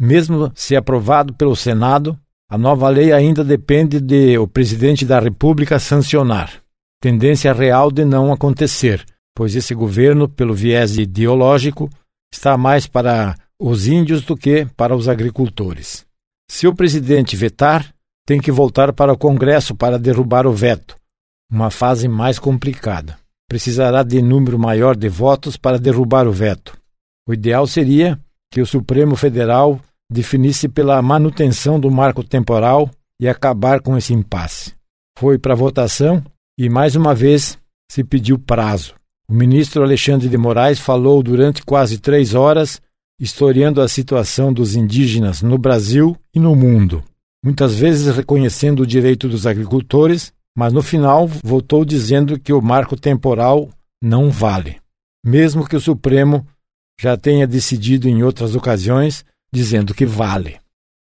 Mesmo 0.00 0.50
se 0.54 0.74
aprovado 0.74 1.34
pelo 1.34 1.54
Senado, 1.54 2.18
a 2.50 2.56
nova 2.56 2.88
lei 2.88 3.12
ainda 3.12 3.44
depende 3.44 4.00
de 4.00 4.38
o 4.38 4.48
presidente 4.48 5.04
da 5.04 5.20
República 5.20 5.78
sancionar. 5.78 6.50
tendência 6.98 7.52
real 7.52 7.92
de 7.92 8.06
não 8.06 8.32
acontecer, 8.32 9.04
pois 9.38 9.54
esse 9.54 9.72
governo, 9.72 10.28
pelo 10.28 10.52
viés 10.52 10.96
ideológico, 10.96 11.88
está 12.34 12.58
mais 12.58 12.88
para 12.88 13.36
os 13.56 13.86
índios 13.86 14.22
do 14.22 14.36
que 14.36 14.66
para 14.76 14.96
os 14.96 15.08
agricultores. 15.08 16.04
Se 16.50 16.66
o 16.66 16.74
presidente 16.74 17.36
vetar, 17.36 17.94
tem 18.26 18.40
que 18.40 18.50
voltar 18.50 18.92
para 18.92 19.12
o 19.12 19.16
Congresso 19.16 19.76
para 19.76 19.96
derrubar 19.96 20.44
o 20.44 20.52
veto, 20.52 20.96
uma 21.48 21.70
fase 21.70 22.08
mais 22.08 22.36
complicada. 22.36 23.16
Precisará 23.48 24.02
de 24.02 24.20
número 24.20 24.58
maior 24.58 24.96
de 24.96 25.08
votos 25.08 25.56
para 25.56 25.78
derrubar 25.78 26.26
o 26.26 26.32
veto. 26.32 26.76
O 27.24 27.32
ideal 27.32 27.64
seria 27.64 28.18
que 28.52 28.60
o 28.60 28.66
Supremo 28.66 29.14
Federal 29.14 29.80
definisse 30.10 30.68
pela 30.68 31.00
manutenção 31.00 31.78
do 31.78 31.92
marco 31.92 32.24
temporal 32.24 32.90
e 33.20 33.28
acabar 33.28 33.80
com 33.80 33.96
esse 33.96 34.12
impasse. 34.12 34.74
Foi 35.16 35.38
para 35.38 35.54
votação 35.54 36.24
e, 36.58 36.68
mais 36.68 36.96
uma 36.96 37.14
vez, 37.14 37.56
se 37.88 38.02
pediu 38.02 38.36
prazo. 38.36 38.97
O 39.30 39.34
ministro 39.34 39.82
Alexandre 39.82 40.26
de 40.26 40.38
Moraes 40.38 40.78
falou 40.78 41.22
durante 41.22 41.62
quase 41.62 41.98
três 41.98 42.34
horas, 42.34 42.80
historiando 43.20 43.82
a 43.82 43.88
situação 43.88 44.50
dos 44.50 44.74
indígenas 44.74 45.42
no 45.42 45.58
Brasil 45.58 46.16
e 46.34 46.40
no 46.40 46.56
mundo, 46.56 47.04
muitas 47.44 47.74
vezes 47.74 48.14
reconhecendo 48.14 48.80
o 48.80 48.86
direito 48.86 49.28
dos 49.28 49.46
agricultores, 49.46 50.32
mas 50.56 50.72
no 50.72 50.82
final 50.82 51.26
voltou 51.26 51.84
dizendo 51.84 52.38
que 52.38 52.54
o 52.54 52.62
marco 52.62 52.96
temporal 52.96 53.68
não 54.02 54.30
vale, 54.30 54.78
mesmo 55.22 55.68
que 55.68 55.76
o 55.76 55.80
Supremo 55.80 56.46
já 56.98 57.14
tenha 57.16 57.46
decidido 57.46 58.08
em 58.08 58.22
outras 58.22 58.54
ocasiões 58.54 59.26
dizendo 59.52 59.94
que 59.94 60.06
vale. 60.06 60.58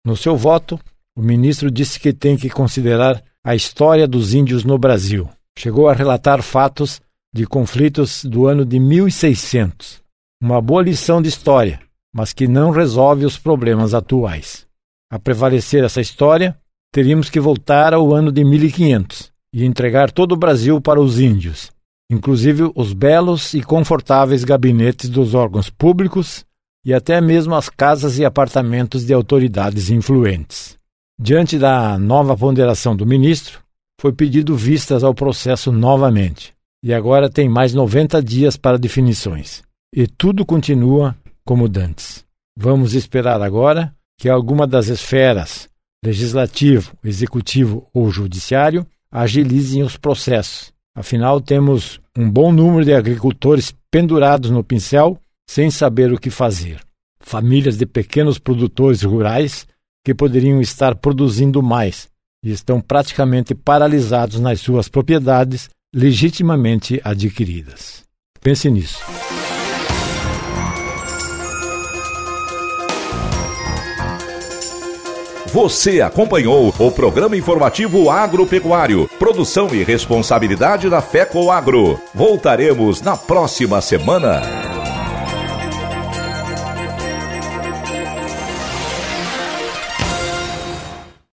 No 0.04 0.16
seu 0.16 0.34
voto, 0.34 0.80
o 1.14 1.22
ministro 1.22 1.70
disse 1.70 2.00
que 2.00 2.12
tem 2.12 2.36
que 2.36 2.48
considerar 2.48 3.22
a 3.44 3.54
história 3.54 4.08
dos 4.08 4.32
índios 4.32 4.64
no 4.64 4.78
Brasil. 4.78 5.28
Chegou 5.58 5.88
a 5.88 5.94
relatar 5.94 6.42
fatos 6.42 7.00
de 7.34 7.44
conflitos 7.46 8.24
do 8.24 8.46
ano 8.46 8.64
de 8.64 8.78
1600. 8.78 10.00
Uma 10.40 10.60
boa 10.60 10.84
lição 10.84 11.20
de 11.20 11.28
história, 11.28 11.80
mas 12.14 12.32
que 12.32 12.46
não 12.46 12.70
resolve 12.70 13.24
os 13.24 13.36
problemas 13.36 13.92
atuais. 13.92 14.64
A 15.10 15.18
prevalecer 15.18 15.82
essa 15.82 16.00
história, 16.00 16.56
teríamos 16.92 17.28
que 17.28 17.40
voltar 17.40 17.92
ao 17.92 18.14
ano 18.14 18.30
de 18.30 18.44
1500 18.44 19.32
e 19.52 19.64
entregar 19.64 20.12
todo 20.12 20.30
o 20.30 20.36
Brasil 20.36 20.80
para 20.80 21.00
os 21.00 21.18
índios, 21.18 21.72
inclusive 22.08 22.70
os 22.72 22.92
belos 22.92 23.52
e 23.52 23.62
confortáveis 23.62 24.44
gabinetes 24.44 25.10
dos 25.10 25.34
órgãos 25.34 25.68
públicos 25.68 26.44
e 26.86 26.94
até 26.94 27.20
mesmo 27.20 27.56
as 27.56 27.68
casas 27.68 28.16
e 28.16 28.24
apartamentos 28.24 29.04
de 29.04 29.12
autoridades 29.12 29.90
influentes. 29.90 30.76
Diante 31.20 31.58
da 31.58 31.98
nova 31.98 32.36
ponderação 32.36 32.94
do 32.94 33.04
ministro, 33.04 33.58
foi 34.00 34.12
pedido 34.12 34.54
vistas 34.54 35.02
ao 35.02 35.14
processo 35.14 35.72
novamente, 35.72 36.53
e 36.84 36.92
agora 36.92 37.30
tem 37.30 37.48
mais 37.48 37.72
90 37.72 38.22
dias 38.22 38.58
para 38.58 38.78
definições. 38.78 39.62
E 39.90 40.06
tudo 40.06 40.44
continua 40.44 41.16
como 41.42 41.66
dantes. 41.66 42.22
Vamos 42.54 42.92
esperar 42.92 43.40
agora 43.40 43.94
que 44.20 44.28
alguma 44.28 44.66
das 44.66 44.88
esferas, 44.88 45.66
legislativo, 46.04 46.92
executivo 47.02 47.88
ou 47.90 48.10
judiciário, 48.10 48.86
agilizem 49.10 49.82
os 49.82 49.96
processos. 49.96 50.74
Afinal, 50.94 51.40
temos 51.40 52.02
um 52.14 52.30
bom 52.30 52.52
número 52.52 52.84
de 52.84 52.92
agricultores 52.92 53.74
pendurados 53.90 54.50
no 54.50 54.62
pincel 54.62 55.18
sem 55.48 55.70
saber 55.70 56.12
o 56.12 56.20
que 56.20 56.28
fazer. 56.28 56.80
Famílias 57.18 57.78
de 57.78 57.86
pequenos 57.86 58.38
produtores 58.38 59.02
rurais 59.02 59.66
que 60.04 60.14
poderiam 60.14 60.60
estar 60.60 60.94
produzindo 60.96 61.62
mais 61.62 62.08
e 62.44 62.50
estão 62.50 62.78
praticamente 62.78 63.54
paralisados 63.54 64.38
nas 64.38 64.60
suas 64.60 64.86
propriedades 64.86 65.70
legitimamente 65.94 67.00
adquiridas. 67.04 68.02
Pense 68.40 68.68
nisso. 68.68 68.98
Você 75.46 76.00
acompanhou 76.00 76.74
o 76.76 76.90
programa 76.90 77.36
informativo 77.36 78.10
agropecuário, 78.10 79.08
produção 79.20 79.68
e 79.72 79.84
responsabilidade 79.84 80.90
da 80.90 81.00
FECO 81.00 81.48
Agro. 81.48 82.00
Voltaremos 82.12 83.00
na 83.00 83.16
próxima 83.16 83.80
semana. 83.80 84.42